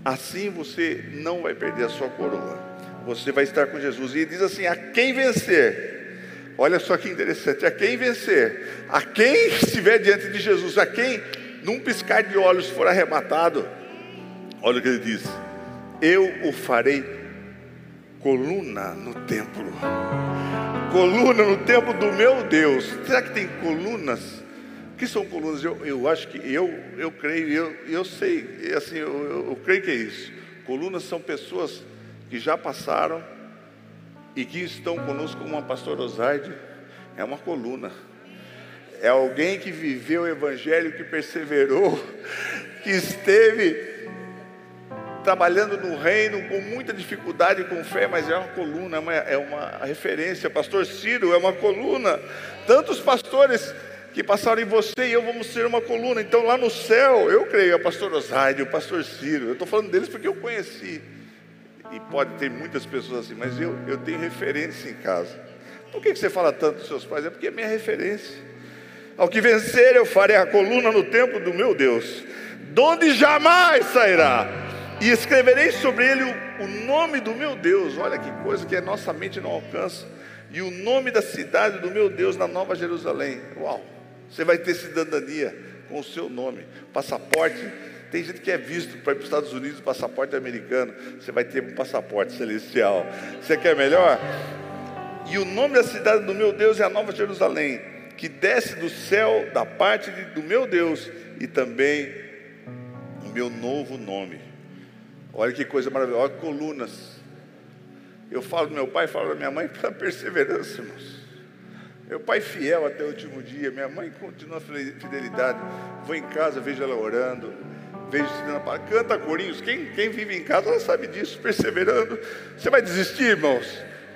Assim 0.04 0.50
você 0.50 1.02
não 1.14 1.40
vai 1.40 1.54
perder 1.54 1.84
a 1.84 1.88
sua 1.88 2.10
coroa. 2.10 2.62
Você 3.06 3.32
vai 3.32 3.44
estar 3.44 3.66
com 3.68 3.80
Jesus. 3.80 4.14
E 4.14 4.26
diz 4.26 4.42
assim: 4.42 4.66
a 4.66 4.76
quem 4.76 5.14
vencer. 5.14 6.18
Olha 6.58 6.78
só 6.78 6.98
que 6.98 7.08
interessante, 7.08 7.64
a 7.64 7.70
quem 7.70 7.96
vencer, 7.96 8.68
a 8.90 9.00
quem 9.00 9.46
estiver 9.56 9.96
diante 10.00 10.28
de 10.28 10.38
Jesus, 10.38 10.76
a 10.76 10.84
quem 10.84 11.18
num 11.64 11.80
piscar 11.80 12.22
de 12.22 12.36
olhos 12.36 12.68
for 12.68 12.86
arrebatado, 12.86 13.66
olha 14.60 14.80
o 14.80 14.82
que 14.82 14.88
ele 14.88 14.98
diz: 14.98 15.22
eu 16.02 16.30
o 16.42 16.52
farei 16.52 17.21
coluna 18.22 18.94
no 18.94 19.14
templo. 19.26 19.64
Coluna 20.92 21.44
no 21.44 21.56
templo 21.64 21.92
do 21.94 22.12
meu 22.12 22.44
Deus. 22.44 22.84
Será 23.04 23.20
que 23.20 23.32
tem 23.32 23.48
colunas? 23.60 24.42
O 24.94 24.96
que 24.96 25.06
são 25.06 25.26
colunas? 25.26 25.62
Eu, 25.64 25.84
eu 25.84 26.08
acho 26.08 26.28
que 26.28 26.38
eu, 26.38 26.68
eu 26.96 27.10
creio, 27.10 27.48
eu, 27.48 27.76
eu 27.88 28.04
sei, 28.04 28.72
assim, 28.76 28.96
eu, 28.96 29.12
eu, 29.24 29.48
eu 29.48 29.56
creio 29.56 29.82
que 29.82 29.90
é 29.90 29.94
isso. 29.94 30.32
Colunas 30.64 31.02
são 31.02 31.20
pessoas 31.20 31.82
que 32.30 32.38
já 32.38 32.56
passaram 32.56 33.22
e 34.36 34.44
que 34.44 34.60
estão 34.60 34.96
conosco, 35.04 35.40
como 35.42 35.58
a 35.58 35.62
pastora 35.62 36.00
Osaide, 36.00 36.52
é 37.16 37.24
uma 37.24 37.36
coluna. 37.36 37.90
É 39.00 39.08
alguém 39.08 39.58
que 39.58 39.72
viveu 39.72 40.22
o 40.22 40.28
evangelho, 40.28 40.92
que 40.92 41.02
perseverou, 41.02 41.98
que 42.84 42.90
esteve 42.90 43.91
trabalhando 45.22 45.76
no 45.76 45.96
reino 45.96 46.48
com 46.48 46.60
muita 46.60 46.92
dificuldade, 46.92 47.64
com 47.64 47.82
fé, 47.84 48.06
mas 48.06 48.28
é 48.28 48.36
uma 48.36 48.48
coluna, 48.48 48.96
é 48.96 49.00
uma, 49.00 49.14
é 49.14 49.36
uma 49.36 49.84
referência. 49.84 50.50
Pastor 50.50 50.84
Ciro 50.84 51.32
é 51.32 51.36
uma 51.36 51.52
coluna. 51.52 52.20
Tantos 52.66 53.00
pastores 53.00 53.74
que 54.12 54.22
passaram 54.22 54.60
em 54.60 54.66
você 54.66 55.06
e 55.06 55.12
eu 55.12 55.22
vamos 55.22 55.46
ser 55.46 55.64
uma 55.64 55.80
coluna. 55.80 56.20
Então 56.20 56.44
lá 56.44 56.56
no 56.56 56.70
céu, 56.70 57.30
eu 57.30 57.46
creio, 57.46 57.72
é 57.72 57.76
o 57.76 57.80
pastor 57.80 58.12
Osaide, 58.12 58.62
o 58.62 58.66
pastor 58.66 59.04
Ciro. 59.04 59.46
Eu 59.46 59.52
estou 59.52 59.66
falando 59.66 59.90
deles 59.90 60.08
porque 60.08 60.28
eu 60.28 60.34
conheci. 60.34 61.00
E 61.90 62.00
pode 62.10 62.34
ter 62.34 62.50
muitas 62.50 62.86
pessoas 62.86 63.26
assim, 63.26 63.34
mas 63.34 63.60
eu, 63.60 63.78
eu 63.86 63.98
tenho 63.98 64.18
referência 64.18 64.88
em 64.88 64.94
casa. 64.94 65.38
Por 65.90 66.00
que, 66.00 66.12
que 66.12 66.18
você 66.18 66.30
fala 66.30 66.52
tanto 66.52 66.78
dos 66.78 66.88
seus 66.88 67.04
pais? 67.04 67.26
É 67.26 67.30
porque 67.30 67.48
é 67.48 67.50
minha 67.50 67.68
referência. 67.68 68.34
Ao 69.16 69.28
que 69.28 69.42
vencer, 69.42 69.94
eu 69.94 70.06
farei 70.06 70.36
a 70.36 70.46
coluna 70.46 70.90
no 70.90 71.04
templo 71.04 71.38
do 71.38 71.52
meu 71.52 71.74
Deus, 71.74 72.24
donde 72.72 73.12
jamais 73.14 73.84
sairá 73.86 74.61
e 75.02 75.10
escreverei 75.10 75.72
sobre 75.72 76.06
ele 76.06 76.22
o, 76.60 76.68
nome 76.86 77.18
do 77.18 77.34
meu 77.34 77.56
Deus. 77.56 77.98
Olha 77.98 78.16
que 78.16 78.30
coisa 78.44 78.64
que 78.64 78.76
a 78.76 78.80
nossa 78.80 79.12
mente 79.12 79.40
não 79.40 79.50
alcança. 79.50 80.06
E 80.52 80.62
o 80.62 80.70
nome 80.70 81.10
da 81.10 81.20
cidade 81.20 81.80
do 81.80 81.90
meu 81.90 82.08
Deus 82.08 82.36
na 82.36 82.46
Nova 82.46 82.76
Jerusalém. 82.76 83.40
Uau! 83.56 83.84
Você 84.30 84.44
vai 84.44 84.58
ter 84.58 84.74
cidadania 84.74 85.56
com 85.88 85.98
o 85.98 86.04
seu 86.04 86.28
nome, 86.28 86.64
passaporte. 86.92 87.68
Tem 88.12 88.22
gente 88.22 88.40
que 88.40 88.50
é 88.50 88.56
visto 88.56 88.96
para 88.98 89.12
ir 89.12 89.16
para 89.16 89.18
os 89.18 89.24
Estados 89.24 89.52
Unidos, 89.52 89.80
passaporte 89.80 90.36
americano. 90.36 90.94
Você 91.18 91.32
vai 91.32 91.44
ter 91.44 91.64
um 91.64 91.74
passaporte 91.74 92.34
celestial. 92.34 93.04
Você 93.40 93.56
quer 93.56 93.74
melhor? 93.74 94.20
E 95.28 95.36
o 95.36 95.44
nome 95.44 95.74
da 95.74 95.82
cidade 95.82 96.24
do 96.24 96.34
meu 96.34 96.52
Deus 96.52 96.78
é 96.78 96.84
a 96.84 96.88
Nova 96.88 97.10
Jerusalém, 97.10 97.80
que 98.16 98.28
desce 98.28 98.76
do 98.76 98.88
céu 98.88 99.50
da 99.52 99.66
parte 99.66 100.12
de, 100.12 100.26
do 100.26 100.44
meu 100.44 100.64
Deus 100.64 101.10
e 101.40 101.48
também 101.48 102.08
o 103.24 103.30
meu 103.30 103.50
novo 103.50 103.98
nome. 103.98 104.51
Olha 105.32 105.52
que 105.52 105.64
coisa 105.64 105.90
maravilhosa, 105.90 106.24
olha 106.24 106.34
colunas. 106.34 107.20
Eu 108.30 108.42
falo 108.42 108.68
do 108.68 108.74
meu 108.74 108.86
pai, 108.88 109.06
falo 109.06 109.30
da 109.30 109.34
minha 109.34 109.50
mãe 109.50 109.68
pela 109.68 109.92
perseverança, 109.92 110.80
irmãos. 110.80 111.22
Meu 112.08 112.20
pai 112.20 112.40
fiel 112.40 112.86
até 112.86 113.02
o 113.04 113.06
último 113.06 113.42
dia, 113.42 113.70
minha 113.70 113.88
mãe 113.88 114.10
continua 114.20 114.58
a 114.58 114.60
fidelidade. 114.60 115.58
Vou 116.04 116.14
em 116.14 116.22
casa, 116.24 116.60
vejo 116.60 116.82
ela 116.82 116.94
orando, 116.94 117.54
vejo 118.10 118.26
estudando 118.26 118.56
a 118.56 118.60
palavra, 118.60 118.86
canta 118.86 119.18
corinhos. 119.18 119.62
Quem, 119.62 119.86
quem 119.92 120.10
vive 120.10 120.36
em 120.36 120.44
casa, 120.44 120.68
ela 120.68 120.80
sabe 120.80 121.06
disso, 121.06 121.38
perseverando. 121.38 122.18
Você 122.56 122.68
vai 122.68 122.82
desistir, 122.82 123.24
irmãos? 123.24 123.66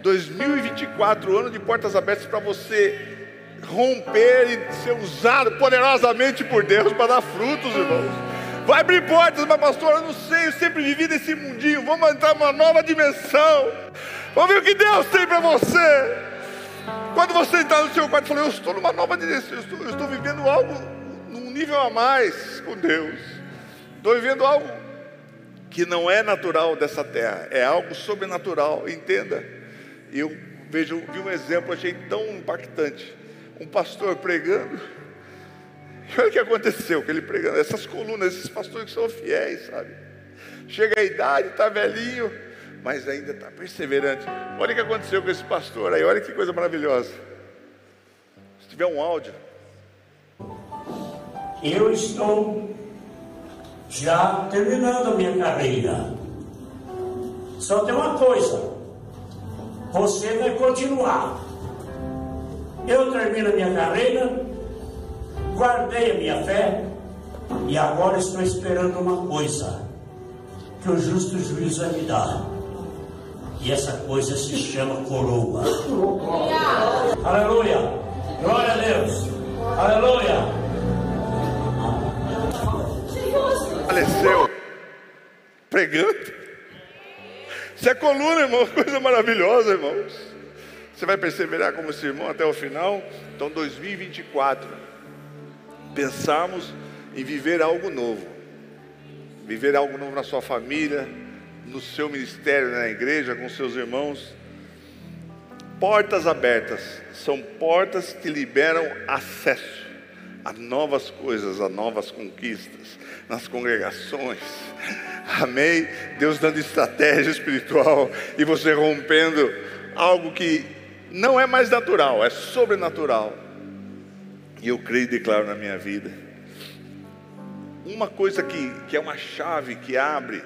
2024, 0.03 1.39
ano 1.39 1.51
de 1.51 1.59
portas 1.59 1.97
abertas 1.97 2.27
para 2.27 2.39
você 2.39 3.17
romper 3.65 4.47
e 4.51 4.73
ser 4.75 4.93
usado 4.93 5.53
poderosamente 5.53 6.45
por 6.45 6.65
Deus 6.65 6.93
para 6.93 7.07
dar 7.07 7.23
frutos, 7.23 7.75
irmãos. 7.75 8.26
Vai 8.67 8.81
abrir 8.81 9.07
portas, 9.07 9.45
mas 9.47 9.59
pastor, 9.59 9.93
eu 9.93 10.01
não 10.03 10.13
sei, 10.13 10.49
eu 10.49 10.53
sempre 10.53 10.83
vivi 10.83 11.07
nesse 11.07 11.37
mundinho. 11.37 11.85
Vamos 11.85 12.11
entrar 12.11 12.35
numa 12.35 12.53
nova 12.53 12.83
dimensão. 12.83 13.73
Vamos 14.35 14.51
ver 14.51 14.59
o 14.59 14.63
que 14.63 14.75
Deus 14.75 15.07
tem 15.07 15.25
para 15.25 15.39
você. 15.39 16.19
Quando 17.15 17.33
você 17.33 17.59
entrar 17.59 17.85
no 17.85 17.95
seu 17.95 18.09
quarto 18.09 18.25
e 18.25 18.29
falar, 18.29 18.41
eu 18.41 18.49
estou 18.49 18.75
numa 18.75 18.93
nova 18.93 19.17
dimensão, 19.17 19.53
eu 19.53 19.61
estou, 19.61 19.79
eu 19.79 19.91
estou 19.91 20.09
vivendo 20.09 20.43
algo 20.43 20.75
num 21.31 21.53
nível 21.53 21.81
a 21.81 21.91
mais 21.91 22.61
com 22.63 22.77
Deus. 22.77 23.21
Estou 23.99 24.17
vivendo 24.17 24.45
algo 24.45 24.69
que 25.71 25.87
não 25.87 26.11
é 26.11 26.25
natural 26.25 26.75
dessa 26.75 27.05
terra, 27.05 27.47
é 27.53 27.63
algo 27.63 27.95
sobrenatural, 27.95 28.89
entenda. 28.89 29.45
Eu 30.13 30.37
vejo, 30.69 31.01
vi 31.13 31.21
um 31.21 31.31
exemplo, 31.31 31.73
achei 31.73 31.95
tão 32.09 32.27
impactante. 32.31 33.15
Um 33.61 33.67
pastor 33.67 34.17
pregando 34.17 34.81
e 36.09 36.13
olha 36.21 36.29
o 36.29 36.33
que 36.33 36.39
aconteceu 36.39 37.03
com 37.03 37.11
ele 37.11 37.23
pregando. 37.23 37.59
Essas 37.59 37.87
colunas, 37.87 38.35
esses 38.35 38.49
pastores 38.49 38.87
que 38.87 38.93
são 38.93 39.09
fiéis, 39.09 39.67
sabe? 39.67 39.91
Chega 40.69 41.01
a 41.01 41.05
idade, 41.05 41.49
está 41.49 41.69
velhinho, 41.69 42.31
mas 42.83 43.09
ainda 43.09 43.33
está 43.33 43.51
perseverante. 43.51 44.25
Olha 44.59 44.73
o 44.73 44.75
que 44.75 44.81
aconteceu 44.81 45.23
com 45.23 45.31
esse 45.31 45.45
pastor 45.45 45.93
aí, 45.93 46.05
olha 46.05 46.21
que 46.21 46.33
coisa 46.33 46.53
maravilhosa. 46.53 47.13
Se 48.61 48.69
tiver 48.69 48.87
um 48.87 49.01
áudio. 49.01 49.33
Eu 51.63 51.93
estou 51.93 52.75
já 53.89 54.49
terminando 54.51 55.13
a 55.13 55.15
minha 55.15 55.37
carreira. 55.37 56.15
Só 57.59 57.85
tem 57.85 57.95
uma 57.95 58.19
coisa: 58.19 58.73
você 59.93 60.37
vai 60.37 60.55
continuar. 60.55 61.41
Eu 62.87 63.11
termino 63.11 63.49
a 63.49 63.53
minha 63.53 63.75
carreira, 63.75 64.46
guardei 65.57 66.13
a 66.13 66.15
minha 66.15 66.45
fé 66.45 66.85
e 67.67 67.77
agora 67.79 68.19
estou 68.19 68.43
esperando 68.43 68.99
uma 69.01 69.27
coisa 69.27 69.83
que 70.83 70.91
o 70.91 70.99
justo 70.99 71.39
juiz 71.39 71.79
vai 71.79 71.93
me 71.93 72.03
dar. 72.03 72.45
E 73.61 73.73
essa 73.73 73.93
coisa 74.07 74.37
se 74.37 74.57
chama 74.57 75.03
coroa. 75.07 75.65
Aleluia! 77.25 77.79
Glória 78.41 78.73
a 78.73 78.77
Deus! 78.77 79.29
Aleluia! 79.79 80.67
Faleceu 83.87 84.51
pregando. 85.71 86.37
Isso 87.75 87.89
é 87.89 87.95
coluna, 87.95 88.43
irmão, 88.43 88.67
coisa 88.75 89.01
maravilhosa, 89.01 89.73
irmãos. 89.73 90.13
Você 90.95 91.05
vai 91.05 91.17
perseverar 91.17 91.73
como 91.73 91.91
esse 91.91 92.07
irmão 92.07 92.29
até 92.29 92.45
o 92.45 92.53
final. 92.55 93.03
Então, 93.35 93.51
2024, 93.51 94.86
pensamos 95.97 96.75
em 97.17 97.25
viver 97.25 97.63
algo 97.63 97.91
novo. 97.91 98.25
Viver 99.47 99.75
algo 99.75 99.97
novo 99.97 100.15
na 100.15 100.23
sua 100.23 100.43
família, 100.43 101.09
no 101.65 101.81
seu 101.81 102.11
ministério, 102.11 102.71
na 102.71 102.89
igreja, 102.89 103.35
com 103.35 103.49
seus 103.49 103.75
irmãos. 103.75 104.35
Portas 105.81 106.27
abertas 106.27 107.03
são 107.13 107.41
portas 107.41 108.13
que 108.13 108.29
liberam 108.29 108.85
acesso 109.09 109.87
a 110.45 110.53
novas 110.53 111.11
coisas, 111.11 111.61
a 111.61 111.69
novas 111.69 112.11
conquistas 112.11 112.99
nas 113.29 113.49
congregações. 113.49 114.39
Amém? 115.41 115.89
Deus 116.19 116.39
dando 116.39 116.59
estratégia 116.59 117.31
espiritual 117.31 118.11
e 118.39 118.45
você 118.45 118.73
rompendo 118.73 119.53
algo 119.95 120.33
que 120.33 120.65
não 121.11 121.41
é 121.41 121.47
mais 121.47 121.71
natural, 121.71 122.25
é 122.25 122.31
sobrenatural. 122.31 123.46
E 124.67 124.69
eu 124.69 124.81
creio 124.81 125.05
e 125.05 125.07
declaro 125.07 125.47
na 125.47 125.55
minha 125.55 125.79
vida. 125.79 126.11
Uma 127.85 128.09
coisa 128.09 128.43
que, 128.43 128.69
que 128.89 128.97
é 128.97 128.99
uma 128.99 129.17
chave 129.17 129.77
que 129.77 129.97
abre, 129.97 130.43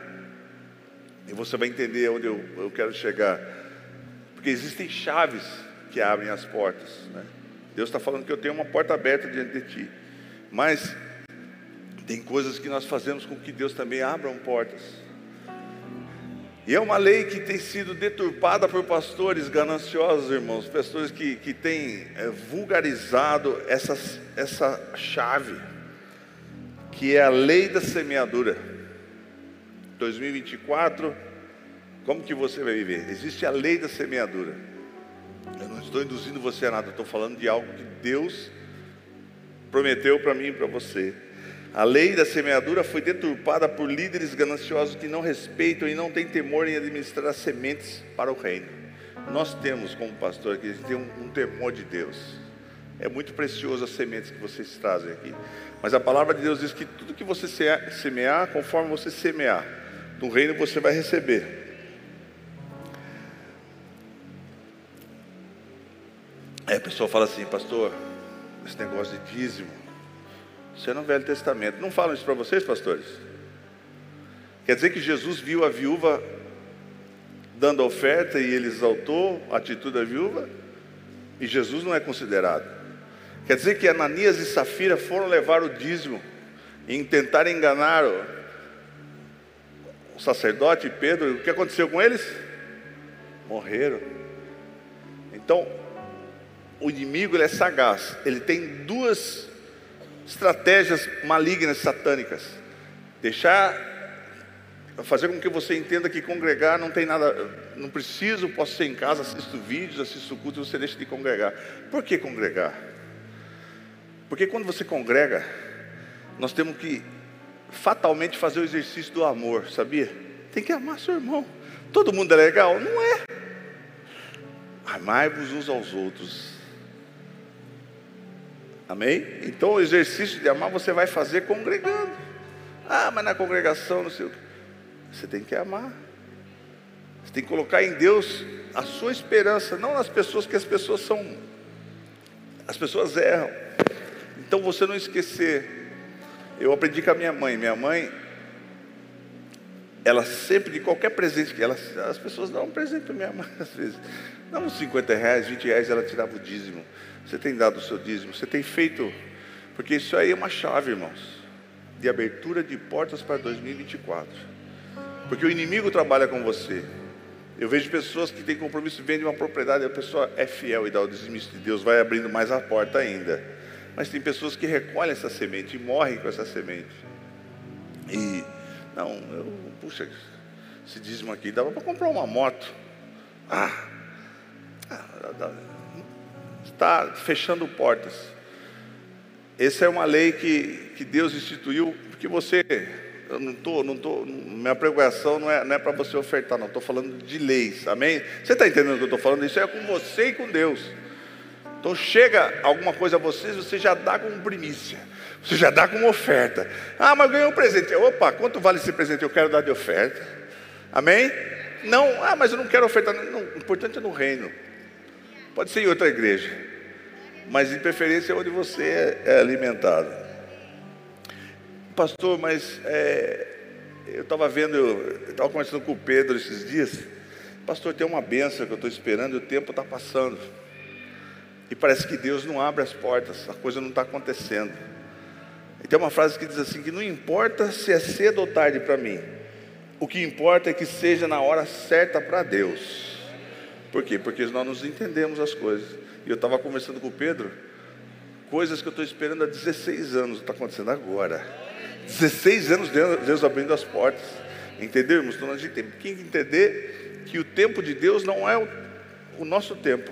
e 1.26 1.32
você 1.32 1.56
vai 1.56 1.68
entender 1.68 2.10
onde 2.10 2.26
eu, 2.26 2.38
eu 2.58 2.70
quero 2.70 2.92
chegar, 2.92 3.40
porque 4.34 4.50
existem 4.50 4.90
chaves 4.90 5.42
que 5.90 6.02
abrem 6.02 6.28
as 6.28 6.44
portas. 6.44 7.08
Né? 7.14 7.24
Deus 7.74 7.88
está 7.88 7.98
falando 7.98 8.26
que 8.26 8.30
eu 8.30 8.36
tenho 8.36 8.52
uma 8.52 8.66
porta 8.66 8.92
aberta 8.92 9.26
diante 9.26 9.58
de 9.58 9.62
ti, 9.62 9.90
mas 10.52 10.94
tem 12.06 12.20
coisas 12.20 12.58
que 12.58 12.68
nós 12.68 12.84
fazemos 12.84 13.24
com 13.24 13.36
que 13.36 13.52
Deus 13.52 13.72
também 13.72 14.02
abra 14.02 14.30
portas. 14.34 14.82
E 16.70 16.74
é 16.76 16.78
uma 16.78 16.98
lei 16.98 17.24
que 17.24 17.40
tem 17.40 17.58
sido 17.58 17.94
deturpada 17.94 18.68
por 18.68 18.84
pastores 18.84 19.48
gananciosos, 19.48 20.30
irmãos, 20.30 20.68
pastores 20.68 21.10
que, 21.10 21.34
que 21.34 21.52
têm 21.52 22.06
é, 22.14 22.28
vulgarizado 22.28 23.60
essa, 23.66 23.98
essa 24.36 24.92
chave, 24.94 25.60
que 26.92 27.16
é 27.16 27.22
a 27.22 27.28
lei 27.28 27.68
da 27.68 27.80
semeadura. 27.80 28.56
2024, 29.98 31.12
como 32.04 32.22
que 32.22 32.36
você 32.36 32.62
vai 32.62 32.74
viver? 32.74 33.10
Existe 33.10 33.44
a 33.44 33.50
lei 33.50 33.76
da 33.76 33.88
semeadura. 33.88 34.54
Eu 35.60 35.68
não 35.68 35.80
estou 35.80 36.04
induzindo 36.04 36.38
você 36.38 36.66
a 36.66 36.70
nada, 36.70 36.90
estou 36.90 37.04
falando 37.04 37.36
de 37.36 37.48
algo 37.48 37.66
que 37.74 37.82
Deus 38.00 38.48
prometeu 39.72 40.20
para 40.20 40.34
mim 40.34 40.46
e 40.46 40.52
para 40.52 40.68
você. 40.68 41.16
A 41.72 41.84
lei 41.84 42.16
da 42.16 42.24
semeadura 42.24 42.82
foi 42.82 43.00
deturpada 43.00 43.68
por 43.68 43.90
líderes 43.90 44.34
gananciosos 44.34 44.96
que 44.96 45.06
não 45.06 45.20
respeitam 45.20 45.88
e 45.88 45.94
não 45.94 46.10
têm 46.10 46.26
temor 46.26 46.66
em 46.66 46.76
administrar 46.76 47.32
sementes 47.32 48.02
para 48.16 48.32
o 48.32 48.40
reino. 48.40 48.66
Nós 49.30 49.54
temos, 49.54 49.94
como 49.94 50.12
pastor 50.14 50.56
aqui, 50.56 50.70
a 50.70 50.72
gente 50.72 50.84
tem 50.84 50.96
um, 50.96 51.24
um 51.24 51.28
temor 51.28 51.70
de 51.70 51.84
Deus. 51.84 52.16
É 52.98 53.08
muito 53.08 53.32
precioso 53.34 53.84
as 53.84 53.90
sementes 53.90 54.30
que 54.30 54.38
vocês 54.38 54.76
trazem 54.78 55.12
aqui. 55.12 55.32
Mas 55.80 55.94
a 55.94 56.00
palavra 56.00 56.34
de 56.34 56.42
Deus 56.42 56.60
diz 56.60 56.72
que 56.72 56.84
tudo 56.84 57.14
que 57.14 57.22
você 57.22 57.46
semear, 57.90 58.48
conforme 58.48 58.90
você 58.90 59.10
semear, 59.10 59.64
no 60.20 60.28
reino 60.28 60.54
você 60.54 60.80
vai 60.80 60.92
receber. 60.92 61.60
Aí 66.66 66.76
a 66.76 66.80
pessoa 66.80 67.08
fala 67.08 67.25
assim, 67.25 67.45
pastor, 67.47 67.92
esse 68.66 68.78
negócio 68.78 69.18
de 69.18 69.32
dízimo, 69.32 69.71
isso 70.80 70.88
é 70.88 70.95
no 70.95 71.02
Velho 71.02 71.25
Testamento. 71.25 71.78
Não 71.78 71.90
falam 71.90 72.14
isso 72.14 72.25
para 72.25 72.32
vocês, 72.32 72.64
pastores? 72.64 73.04
Quer 74.64 74.76
dizer 74.76 74.88
que 74.90 74.99
Jesus 74.99 75.38
viu 75.38 75.62
a 75.62 75.69
viúva 75.69 76.23
dando 77.56 77.84
oferta 77.84 78.40
e 78.40 78.54
ele 78.54 78.69
exaltou 78.69 79.47
a 79.50 79.58
atitude 79.58 79.99
da 79.99 80.04
viúva? 80.04 80.49
E 81.38 81.47
Jesus 81.47 81.84
não 81.84 81.95
é 81.95 82.00
considerado. 82.00 82.64
Quer 83.47 83.56
dizer 83.56 83.78
que 83.78 83.86
Ananias 83.88 84.38
e 84.38 84.47
Safira 84.47 84.97
foram 84.97 85.26
levar 85.26 85.62
o 85.62 85.69
dízimo 85.69 86.19
e 86.88 87.04
tentar 87.04 87.47
enganar 87.47 88.06
o, 88.06 88.25
o 90.16 90.19
sacerdote 90.19 90.86
e 90.86 90.90
Pedro. 90.90 91.34
O 91.34 91.43
que 91.43 91.50
aconteceu 91.50 91.90
com 91.90 92.00
eles? 92.00 92.26
Morreram. 93.47 94.00
Então, 95.34 95.69
o 96.80 96.88
inimigo 96.88 97.36
é 97.36 97.49
sagaz. 97.49 98.16
Ele 98.25 98.40
tem 98.40 98.66
duas 98.86 99.50
estratégias 100.30 101.08
malignas 101.25 101.78
satânicas. 101.78 102.43
Deixar 103.21 103.88
fazer 105.02 105.28
com 105.28 105.40
que 105.40 105.49
você 105.49 105.76
entenda 105.76 106.08
que 106.08 106.23
congregar 106.23 106.78
não 106.78 106.90
tem 106.90 107.04
nada, 107.04 107.34
não 107.76 107.88
preciso, 107.90 108.49
posso 108.50 108.76
ser 108.76 108.84
em 108.84 108.95
casa, 108.95 109.23
assisto 109.23 109.58
vídeos, 109.58 109.99
assisto 109.99 110.36
cultos, 110.36 110.69
você 110.69 110.78
deixa 110.78 110.97
de 110.97 111.04
congregar. 111.04 111.52
Por 111.90 112.02
que 112.02 112.16
congregar? 112.16 112.75
Porque 114.28 114.47
quando 114.47 114.64
você 114.64 114.84
congrega, 114.84 115.45
nós 116.38 116.52
temos 116.52 116.76
que 116.76 117.02
fatalmente 117.71 118.38
fazer 118.38 118.60
o 118.60 118.64
exercício 118.64 119.12
do 119.12 119.25
amor, 119.25 119.71
sabia? 119.71 120.12
Tem 120.52 120.62
que 120.62 120.73
amar 120.73 120.99
seu 121.00 121.14
irmão. 121.14 121.45
Todo 121.93 122.12
mundo 122.12 122.32
é 122.34 122.36
legal? 122.36 122.78
Não 122.78 123.02
é. 123.02 123.25
Amai-vos 124.86 125.52
uns 125.52 125.69
aos 125.69 125.93
outros 125.93 126.59
Amém? 128.90 129.24
Então 129.44 129.74
o 129.74 129.80
exercício 129.80 130.40
de 130.40 130.48
amar 130.48 130.68
você 130.68 130.92
vai 130.92 131.06
fazer 131.06 131.42
congregando. 131.42 132.10
Ah, 132.88 133.08
mas 133.14 133.24
na 133.24 133.36
congregação 133.36 134.02
não 134.02 134.10
sei 134.10 134.26
o 134.26 134.30
que. 134.30 134.36
Você 135.12 135.28
tem 135.28 135.44
que 135.44 135.54
amar. 135.54 135.92
Você 137.24 137.32
tem 137.32 137.40
que 137.44 137.48
colocar 137.48 137.84
em 137.84 137.92
Deus 137.92 138.44
a 138.74 138.82
sua 138.82 139.12
esperança, 139.12 139.76
não 139.76 139.94
nas 139.94 140.08
pessoas, 140.08 140.44
que 140.44 140.56
as 140.56 140.64
pessoas 140.64 141.02
são. 141.02 141.24
As 142.66 142.76
pessoas 142.76 143.16
erram. 143.16 143.48
Então 144.38 144.60
você 144.60 144.84
não 144.84 144.96
esquecer. 144.96 145.70
Eu 146.58 146.72
aprendi 146.72 147.00
com 147.00 147.12
a 147.12 147.14
minha 147.14 147.32
mãe. 147.32 147.56
Minha 147.56 147.76
mãe, 147.76 148.10
ela 150.04 150.24
sempre, 150.24 150.72
de 150.72 150.80
qualquer 150.80 151.10
presente 151.10 151.54
que 151.54 151.62
ela. 151.62 151.76
As 152.08 152.18
pessoas 152.18 152.50
dão 152.50 152.64
um 152.64 152.70
presente 152.72 153.04
para 153.04 153.14
minha 153.14 153.32
mãe, 153.32 153.48
às 153.60 153.68
vezes. 153.68 154.00
Dá 154.50 154.58
uns 154.58 154.76
50 154.78 155.14
reais, 155.14 155.46
20 155.46 155.64
reais, 155.68 155.88
ela 155.88 156.02
tirava 156.02 156.34
o 156.34 156.40
dízimo. 156.40 156.84
Você 157.26 157.39
tem 157.39 157.54
dado 157.54 157.78
o 157.78 157.80
seu 157.80 157.99
dízimo, 157.99 158.35
você 158.35 158.47
tem 158.47 158.63
feito, 158.63 159.13
porque 159.76 159.97
isso 159.97 160.17
aí 160.17 160.33
é 160.33 160.35
uma 160.35 160.49
chave, 160.49 160.91
irmãos, 160.91 161.41
de 162.00 162.09
abertura 162.09 162.63
de 162.63 162.76
portas 162.76 163.23
para 163.23 163.37
2024. 163.37 164.28
Porque 165.28 165.47
o 165.47 165.50
inimigo 165.50 165.91
trabalha 165.91 166.26
com 166.26 166.43
você. 166.43 166.85
Eu 167.59 167.69
vejo 167.69 167.91
pessoas 167.91 168.30
que 168.30 168.43
têm 168.43 168.56
compromisso, 168.56 169.02
vendem 169.02 169.26
uma 169.26 169.35
propriedade, 169.35 169.85
a 169.85 169.91
pessoa 169.91 170.30
é 170.37 170.47
fiel 170.47 170.87
e 170.87 170.91
dá 170.91 171.00
o 171.00 171.06
dízimo 171.06 171.39
de 171.39 171.59
Deus, 171.59 171.83
vai 171.83 172.00
abrindo 172.00 172.28
mais 172.28 172.50
a 172.50 172.59
porta 172.59 172.99
ainda. 172.99 173.43
Mas 173.95 174.09
tem 174.09 174.21
pessoas 174.21 174.56
que 174.56 174.67
recolhem 174.67 175.13
essa 175.13 175.28
semente 175.28 175.76
e 175.76 175.78
morrem 175.78 176.19
com 176.19 176.28
essa 176.28 176.45
semente. 176.45 176.89
E, 178.09 178.43
não, 178.97 179.13
eu, 179.33 179.52
puxa, 179.80 180.09
esse 180.87 180.99
dízimo 180.99 181.33
aqui 181.33 181.52
dava 181.52 181.71
para 181.71 181.83
comprar 181.83 182.09
uma 182.09 182.26
moto. 182.26 182.73
Ah, 183.49 183.87
ah 184.91 185.70
está 186.80 187.12
fechando 187.14 187.69
portas. 187.69 188.14
Essa 189.58 189.84
é 189.84 189.88
uma 189.88 190.06
lei 190.06 190.32
que, 190.32 190.93
que 190.97 191.04
Deus 191.04 191.34
instituiu, 191.34 191.95
porque 192.08 192.26
você, 192.26 192.64
eu 193.28 193.38
não 193.38 193.52
estou, 193.52 193.84
não 193.84 193.95
tô, 193.95 194.25
minha 194.25 194.75
pregação 194.75 195.38
não 195.38 195.50
é, 195.50 195.62
não 195.62 195.76
é 195.76 195.78
para 195.78 195.93
você 195.93 196.16
ofertar, 196.16 196.56
não, 196.58 196.66
estou 196.66 196.80
falando 196.80 197.23
de 197.23 197.38
leis, 197.38 197.86
amém? 197.86 198.23
Você 198.43 198.54
está 198.54 198.66
entendendo 198.66 198.95
o 198.95 198.97
que 198.97 199.02
eu 199.02 199.08
estou 199.08 199.19
falando? 199.19 199.45
Isso 199.45 199.60
é 199.60 199.66
com 199.66 199.82
você 199.82 200.28
e 200.28 200.32
com 200.32 200.49
Deus. 200.49 200.80
Então 201.78 201.95
chega 201.95 202.60
alguma 202.62 202.95
coisa 202.95 203.16
a 203.16 203.19
vocês, 203.19 203.56
você 203.56 203.78
já 203.78 203.93
dá 203.93 204.19
como 204.19 204.40
primícia, 204.40 204.99
você 205.45 205.56
já 205.56 205.69
dá 205.69 205.86
como 205.86 206.08
oferta. 206.08 206.66
Ah, 206.99 207.14
mas 207.14 207.30
ganhei 207.30 207.47
um 207.47 207.52
presente. 207.52 207.95
Opa, 207.95 208.32
quanto 208.32 208.58
vale 208.58 208.78
esse 208.78 208.93
presente? 208.93 209.23
Eu 209.23 209.30
quero 209.30 209.50
dar 209.50 209.60
de 209.60 209.71
oferta. 209.71 210.26
Amém? 210.90 211.30
Não, 211.84 212.25
ah, 212.25 212.34
mas 212.36 212.52
eu 212.52 212.58
não 212.58 212.66
quero 212.66 212.86
ofertar. 212.86 213.14
Não, 213.14 213.40
o 213.40 213.58
importante 213.58 213.99
é 213.99 214.00
no 214.00 214.10
reino. 214.10 214.50
Pode 215.54 215.71
ser 215.71 215.80
em 215.80 215.86
outra 215.86 216.08
igreja, 216.08 216.70
mas 217.50 217.69
de 217.69 217.80
preferência 217.80 218.34
onde 218.34 218.49
você 218.49 218.82
é, 218.84 219.23
é 219.26 219.41
alimentado. 219.41 220.08
Pastor, 221.97 222.39
mas 222.39 222.80
é, 222.84 223.47
eu 224.06 224.23
estava 224.23 224.49
vendo, 224.49 225.21
estava 225.28 225.50
conversando 225.50 225.82
com 225.82 225.93
o 225.93 225.97
Pedro 225.97 226.36
esses 226.36 226.71
dias. 226.71 227.00
Pastor, 227.67 227.93
tem 227.93 228.06
uma 228.06 228.23
benção 228.23 228.65
que 228.65 228.73
eu 228.73 228.76
estou 228.76 228.89
esperando 228.89 229.34
e 229.34 229.39
o 229.39 229.41
tempo 229.41 229.73
está 229.73 229.82
passando. 229.82 230.39
E 231.69 231.75
parece 231.75 232.06
que 232.06 232.17
Deus 232.17 232.45
não 232.45 232.60
abre 232.60 232.84
as 232.84 232.93
portas, 232.93 233.49
a 233.49 233.54
coisa 233.54 233.80
não 233.80 233.89
está 233.89 234.02
acontecendo. 234.02 234.73
E 235.82 235.89
tem 235.89 235.99
uma 235.99 236.10
frase 236.10 236.39
que 236.39 236.47
diz 236.47 236.58
assim: 236.58 236.82
que 236.82 236.93
não 236.93 237.02
importa 237.02 237.73
se 237.73 237.93
é 237.93 237.99
cedo 237.99 238.41
ou 238.41 238.47
tarde 238.47 238.78
para 238.78 238.97
mim, 238.97 239.21
o 239.99 240.06
que 240.06 240.23
importa 240.23 240.71
é 240.71 240.73
que 240.73 240.86
seja 240.86 241.26
na 241.26 241.41
hora 241.41 241.67
certa 241.67 242.21
para 242.21 242.45
Deus. 242.45 243.19
Por 243.91 244.04
quê? 244.04 244.21
Porque 244.21 244.47
nós 244.47 244.67
nos 244.67 244.84
entendemos 244.84 245.41
as 245.41 245.52
coisas. 245.52 246.09
Eu 246.30 246.36
estava 246.36 246.60
conversando 246.60 247.00
com 247.00 247.08
o 247.08 247.12
Pedro, 247.12 247.50
coisas 248.50 248.80
que 248.80 248.86
eu 248.86 248.90
estou 248.90 249.04
esperando 249.04 249.43
há 249.43 249.47
16 249.49 250.14
anos, 250.14 250.38
está 250.38 250.52
acontecendo 250.52 250.88
agora. 250.88 251.45
16 252.06 252.71
anos 252.71 252.88
Deus 252.88 253.43
abrindo 253.43 253.75
as 253.75 253.82
portas. 253.82 254.23
Entendeu, 254.80 255.16
irmãos? 255.19 255.34
Então 255.34 255.50
a 255.50 255.58
gente 255.58 255.73
tem 255.73 255.90
que 255.90 256.08
entender 256.08 257.25
que 257.26 257.36
o 257.36 257.43
tempo 257.43 257.82
de 257.82 257.95
Deus 257.95 258.23
não 258.23 258.49
é 258.49 258.56
o, 258.56 258.69
o 259.40 259.45
nosso 259.45 259.75
tempo. 259.75 260.08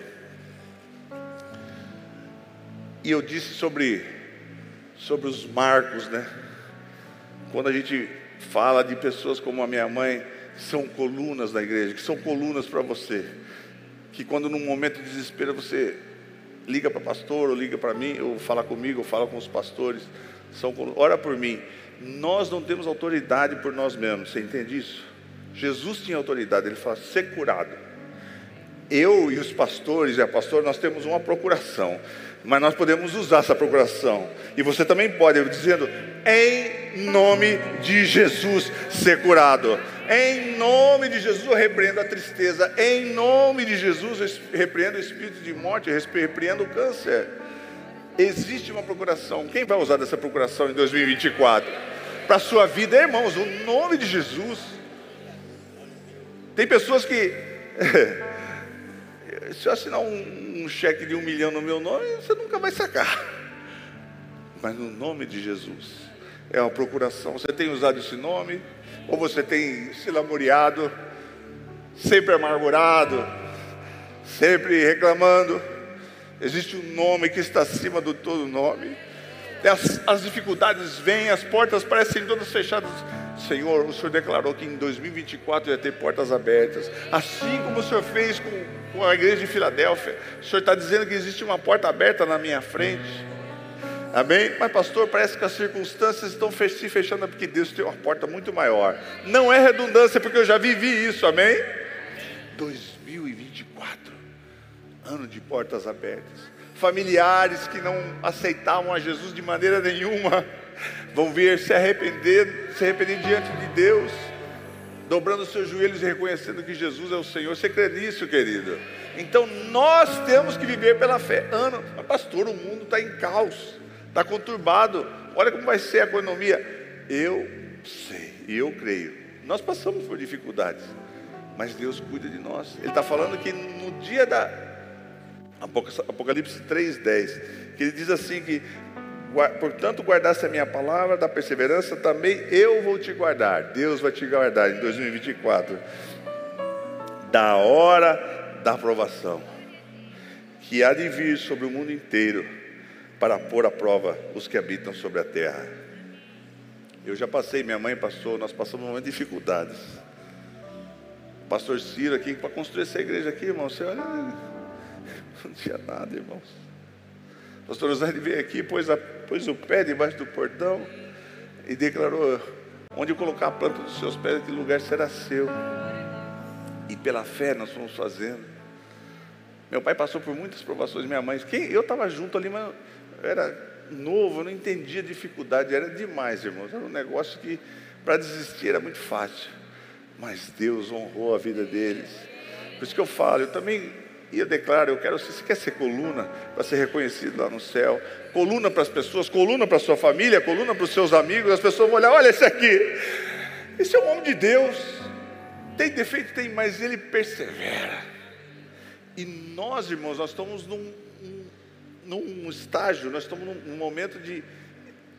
E 3.05 3.13
eu 3.13 3.23
disse 3.23 3.55
sobre, 3.55 4.05
sobre 4.97 5.29
os 5.29 5.47
marcos, 5.47 6.09
né? 6.09 6.29
Quando 7.53 7.69
a 7.69 7.73
gente 7.73 8.09
fala 8.51 8.83
de 8.83 8.97
pessoas 8.97 9.39
como 9.39 9.63
a 9.63 9.69
minha 9.69 9.89
mãe, 9.89 10.21
que 10.57 10.63
são 10.63 10.89
colunas 10.89 11.53
da 11.53 11.63
igreja, 11.63 11.95
que 11.95 12.01
são 12.01 12.17
colunas 12.17 12.67
para 12.67 12.83
você, 12.83 13.25
que 14.13 14.25
quando 14.25 14.49
num 14.49 14.67
momento 14.67 15.01
de 15.01 15.09
desespero 15.09 15.55
você 15.55 16.08
liga 16.69 16.91
para 16.91 17.01
pastor, 17.01 17.51
ou 17.51 17.57
liga 17.57 17.79
para 17.79 17.95
mim, 17.95 18.21
ou 18.21 18.39
fala 18.39 18.63
comigo, 18.63 18.99
ou 18.99 19.05
fala 19.05 19.27
com 19.27 19.37
os 19.37 19.49
pastores, 19.49 20.03
são 20.53 20.75
ora 20.97 21.17
por 21.17 21.37
mim. 21.37 21.61
Nós 22.01 22.51
não 22.51 22.63
temos 22.63 22.87
autoridade 22.87 23.57
por 23.57 23.73
nós 23.73 23.97
mesmos, 23.97 24.31
você 24.31 24.41
entende 24.41 24.79
isso? 24.79 25.05
Jesus 25.55 25.99
tinha 25.99 26.17
autoridade, 26.17 26.67
ele 26.67 26.77
fala, 26.77 26.97
ser 26.97 27.35
curado. 27.35 27.75
Eu 28.91 29.33
e 29.33 29.39
os 29.39 29.53
pastores 29.53 30.17
e 30.17 30.23
a 30.23 30.29
pastora, 30.29 30.63
nós 30.63 30.79
temos 30.79 31.05
uma 31.05 31.19
procuração 31.19 31.99
mas 32.45 32.61
nós 32.61 32.75
podemos 32.75 33.15
usar 33.15 33.39
essa 33.39 33.55
procuração. 33.55 34.29
E 34.57 34.63
você 34.63 34.85
também 34.85 35.11
pode, 35.11 35.43
dizendo, 35.51 35.89
em 36.25 37.05
nome 37.11 37.59
de 37.83 38.05
Jesus, 38.05 38.71
ser 38.91 39.23
curado. 39.23 39.79
Em 40.09 40.57
nome 40.57 41.09
de 41.11 41.21
Jesus, 41.21 41.45
eu 41.45 41.55
repreendo 41.55 42.01
a 42.01 42.05
tristeza. 42.05 42.73
Em 42.79 43.13
nome 43.13 43.67
de 43.67 43.77
Jesus, 43.77 44.21
eu 44.21 44.59
repreendo 44.59 44.97
o 44.97 45.01
espírito 45.01 45.43
de 45.43 45.53
morte, 45.53 45.91
eu 45.91 46.01
repreendo 46.15 46.65
o 46.65 46.69
câncer. 46.69 47.29
Existe 48.17 48.73
uma 48.73 48.83
procuração. 48.83 49.47
Quem 49.47 49.67
vai 49.67 49.77
usar 49.79 49.99
dessa 49.99 50.17
procuração 50.17 50.71
em 50.71 50.73
2024? 50.73 51.71
Para 52.27 52.37
a 52.37 52.41
sua 52.41 52.67
vida, 52.67 52.97
irmãos, 52.97 53.37
o 53.37 53.45
nome 53.67 53.99
de 53.99 54.07
Jesus. 54.07 54.59
Tem 56.57 56.67
pessoas 56.67 57.05
que. 57.05 57.35
se 59.53 59.67
eu 59.67 59.73
assinar 59.73 60.01
um, 60.01 60.65
um 60.65 60.69
cheque 60.69 61.05
de 61.05 61.15
um 61.15 61.23
milhão 61.23 61.51
no 61.51 61.61
meu 61.61 61.81
nome, 61.81 62.07
você 62.17 62.35
nunca 62.35 62.59
vai 62.59 62.71
sacar. 62.71 63.25
Mas 64.63 64.75
no 64.75 64.91
nome 64.91 65.27
de 65.27 65.43
Jesus, 65.43 66.09
é 66.51 66.61
uma 66.61 66.71
procuração. 66.71 67.33
Você 67.33 67.49
tem 67.49 67.71
usado 67.71 67.99
esse 67.99 68.17
nome, 68.17 68.61
ou 69.07 69.19
você 69.19 69.43
tem 69.43 69.93
se 69.95 70.11
lamuriado, 70.11 70.91
sempre 71.97 72.35
amargurado, 72.35 73.27
sempre 74.25 74.85
reclamando. 74.85 75.61
Existe 76.41 76.77
um 76.77 76.95
nome 76.95 77.29
que 77.29 77.41
está 77.41 77.63
acima 77.63 78.01
do 78.01 78.15
todo 78.15 78.47
nome. 78.47 78.97
As, 79.65 80.01
as 80.07 80.23
dificuldades 80.23 80.99
vêm, 80.99 81.31
as 81.31 81.43
portas 81.43 81.83
parecem 81.83 82.25
todas 82.27 82.49
fechadas. 82.49 82.91
Senhor, 83.47 83.85
o 83.87 83.93
Senhor 83.93 84.11
declarou 84.11 84.55
que 84.55 84.65
em 84.65 84.77
2024 84.77 85.71
ia 85.71 85.79
ter 85.79 85.93
portas 85.93 86.33
abertas, 86.33 86.91
assim 87.11 87.61
como 87.65 87.81
o 87.81 87.83
Senhor 87.83 88.03
fez 88.03 88.41
com, 88.41 88.51
com 88.93 89.05
a 89.05 89.15
igreja 89.15 89.37
de 89.37 89.47
Filadélfia. 89.47 90.17
O 90.41 90.45
Senhor 90.45 90.61
está 90.61 90.75
dizendo 90.75 91.07
que 91.07 91.15
existe 91.15 91.43
uma 91.45 91.59
porta 91.59 91.89
aberta 91.89 92.25
na 92.25 92.39
minha 92.39 92.61
frente. 92.61 93.27
Amém? 94.19 94.57
Mas, 94.59 94.73
pastor, 94.73 95.07
parece 95.07 95.39
que 95.39 95.45
as 95.45 95.53
circunstâncias 95.53 96.33
estão 96.33 96.51
se 96.51 96.89
fechando 96.89 97.29
porque 97.29 97.47
Deus 97.47 97.71
tem 97.71 97.85
uma 97.85 97.95
porta 97.95 98.27
muito 98.27 98.53
maior. 98.53 98.99
Não 99.25 99.53
é 99.53 99.61
redundância, 99.61 100.21
porque 100.21 100.39
eu 100.39 100.45
já 100.45 100.59
vivi 100.59 101.07
isso, 101.07 101.25
amém? 101.25 101.57
2024, 102.57 104.13
ano 105.07 105.29
de 105.29 105.41
portas 105.41 105.87
abertas. 105.87 106.51
Familiares 106.75 107.69
que 107.69 107.81
não 107.81 107.95
aceitavam 108.21 108.93
a 108.93 108.99
Jesus 108.99 109.33
de 109.33 109.41
maneira 109.41 109.81
nenhuma 109.81 110.45
vão 111.15 111.33
vir 111.33 111.57
se 111.61 111.73
arrepender, 111.73 112.73
se 112.77 112.83
arrepender 112.83 113.21
diante 113.21 113.53
de 113.53 113.67
Deus, 113.69 114.11
dobrando 115.09 115.47
seus 115.47 115.69
joelhos 115.69 116.03
e 116.03 116.07
reconhecendo 116.07 116.65
que 116.65 116.75
Jesus 116.75 117.13
é 117.13 117.17
o 117.17 117.23
Senhor. 117.23 117.55
Você 117.55 117.69
crê 117.69 117.89
nisso, 117.89 118.27
querido? 118.27 118.79
Então 119.17 119.47
nós 119.71 120.25
temos 120.27 120.57
que 120.57 120.67
viver 120.67 120.99
pela 120.99 121.21
fé. 121.21 121.47
Ano, 121.53 121.85
pastor, 122.03 122.49
o 122.49 122.55
mundo 122.55 122.83
está 122.83 123.01
em 123.01 123.17
caos, 123.17 123.79
está 124.09 124.25
conturbado. 124.25 125.07
Olha 125.35 125.53
como 125.53 125.65
vai 125.65 125.79
ser 125.79 126.01
a 126.01 126.05
economia. 126.05 127.05
Eu 127.09 127.49
sei 127.85 128.35
e 128.49 128.57
eu 128.57 128.73
creio. 128.73 129.17
Nós 129.45 129.61
passamos 129.61 130.05
por 130.05 130.19
dificuldades, 130.19 130.83
mas 131.57 131.75
Deus 131.75 132.01
cuida 132.01 132.29
de 132.29 132.39
nós. 132.39 132.77
Ele 132.79 132.89
está 132.89 133.03
falando 133.03 133.39
que 133.39 133.53
no 133.53 134.01
dia 134.01 134.27
da 134.27 134.51
Apocalipse 135.61 136.61
3,10, 136.69 137.77
que 137.77 137.85
ele 137.85 137.93
diz 137.93 138.11
assim 138.11 138.43
que 138.43 138.63
portanto, 139.61 140.03
guardasse 140.03 140.47
a 140.47 140.49
minha 140.49 140.67
palavra 140.67 141.17
da 141.17 141.29
perseverança, 141.29 141.97
também 141.97 142.39
eu 142.51 142.83
vou 142.83 142.99
te 142.99 143.13
guardar. 143.13 143.73
Deus 143.73 144.01
vai 144.01 144.13
te 144.13 144.27
guardar 144.27 144.71
em 144.71 144.81
2024. 144.81 145.79
Da 147.31 147.57
hora 147.57 148.61
da 148.65 148.73
aprovação, 148.73 149.43
que 150.63 150.83
há 150.83 150.93
de 150.93 151.09
vir 151.09 151.37
sobre 151.37 151.67
o 151.67 151.71
mundo 151.71 151.93
inteiro, 151.93 152.45
para 153.19 153.39
pôr 153.39 153.67
à 153.67 153.71
prova 153.71 154.19
os 154.35 154.47
que 154.47 154.57
habitam 154.57 154.93
sobre 154.93 155.21
a 155.21 155.25
terra. 155.25 155.67
Eu 157.05 157.17
já 157.17 157.27
passei, 157.27 157.63
minha 157.63 157.79
mãe 157.79 157.97
passou, 157.97 158.37
nós 158.39 158.53
passamos 158.53 158.85
um 158.85 158.89
momento 158.89 159.05
de 159.05 159.11
dificuldades. 159.11 159.79
Pastor 161.49 161.81
Ciro 161.81 162.15
aqui, 162.15 162.35
para 162.35 162.51
construir 162.51 162.83
essa 162.83 163.01
igreja 163.01 163.31
aqui, 163.31 163.47
irmão, 163.47 163.69
você 163.69 163.83
olha, 163.83 164.03
não 165.45 165.53
tinha 165.55 165.79
nada, 165.79 166.15
irmãos. 166.15 166.69
Pastor 167.67 167.91
José 167.91 168.13
veio 168.13 168.41
aqui, 168.41 168.63
pôs, 168.63 168.89
a, 168.91 168.97
pôs 168.97 169.47
o 169.49 169.55
pé 169.55 169.85
debaixo 169.85 170.17
do 170.19 170.27
portão 170.27 170.87
e 171.67 171.77
declarou: 171.77 172.41
onde 172.97 173.15
colocar 173.15 173.49
a 173.49 173.51
planta 173.51 173.83
dos 173.83 173.99
seus 173.99 174.17
pés, 174.17 174.37
aquele 174.37 174.57
lugar 174.57 174.81
será 174.81 175.09
seu. 175.09 175.49
E 176.89 176.97
pela 176.97 177.25
fé 177.25 177.55
nós 177.55 177.71
fomos 177.71 177.95
fazendo. 177.95 178.43
Meu 179.71 179.83
pai 179.83 179.95
passou 179.95 180.21
por 180.21 180.35
muitas 180.35 180.63
provações, 180.63 181.05
minha 181.05 181.21
mãe. 181.21 181.39
Quem, 181.39 181.65
eu 181.65 181.83
estava 181.83 182.09
junto 182.09 182.39
ali, 182.39 182.49
mas 182.49 182.73
era 183.23 183.57
novo, 183.91 184.41
eu 184.41 184.45
não 184.45 184.51
entendia 184.51 185.01
a 185.01 185.05
dificuldade, 185.05 185.75
era 185.75 185.91
demais, 185.91 186.45
irmãos. 186.45 186.73
Era 186.73 186.85
um 186.85 186.89
negócio 186.89 187.39
que 187.41 187.59
para 188.05 188.17
desistir 188.17 188.69
era 188.69 188.81
muito 188.81 188.99
fácil. 188.99 189.51
Mas 190.19 190.51
Deus 190.59 190.91
honrou 190.91 191.35
a 191.35 191.39
vida 191.39 191.65
deles. 191.65 192.11
Por 192.77 192.85
isso 192.85 192.95
que 192.95 193.01
eu 193.01 193.07
falo, 193.07 193.43
eu 193.43 193.53
também 193.53 193.93
eu 194.33 194.45
declaro, 194.45 194.91
eu 194.91 194.99
quero, 194.99 195.19
você 195.19 195.43
quer 195.43 195.55
ser 195.55 195.71
coluna 195.73 196.25
para 196.55 196.63
ser 196.63 196.77
reconhecido 196.77 197.39
lá 197.39 197.49
no 197.49 197.59
céu, 197.59 198.01
coluna 198.33 198.71
para 198.71 198.83
as 198.83 198.89
pessoas, 198.89 199.29
coluna 199.29 199.67
para 199.67 199.79
a 199.79 199.81
sua 199.81 199.97
família, 199.97 200.41
coluna 200.41 200.75
para 200.75 200.85
os 200.85 200.91
seus 200.91 201.15
amigos, 201.15 201.51
as 201.51 201.61
pessoas 201.61 201.89
vão 201.89 201.99
olhar, 201.99 202.13
olha 202.13 202.29
esse 202.29 202.45
aqui, 202.45 202.99
esse 203.79 203.97
é 203.97 203.99
um 203.99 204.11
homem 204.11 204.25
de 204.25 204.35
Deus, 204.35 204.77
tem 205.79 205.91
defeito, 205.91 206.35
tem, 206.35 206.51
mas 206.51 206.83
ele 206.83 206.99
persevera. 206.99 208.05
E 209.17 209.25
nós, 209.25 209.91
irmãos, 209.91 210.19
nós 210.19 210.31
estamos 210.31 210.67
num, 210.67 210.93
num 212.09 212.49
estágio, 212.49 213.11
nós 213.11 213.25
estamos 213.25 213.45
num 213.45 213.77
momento 213.77 214.19
de 214.19 214.43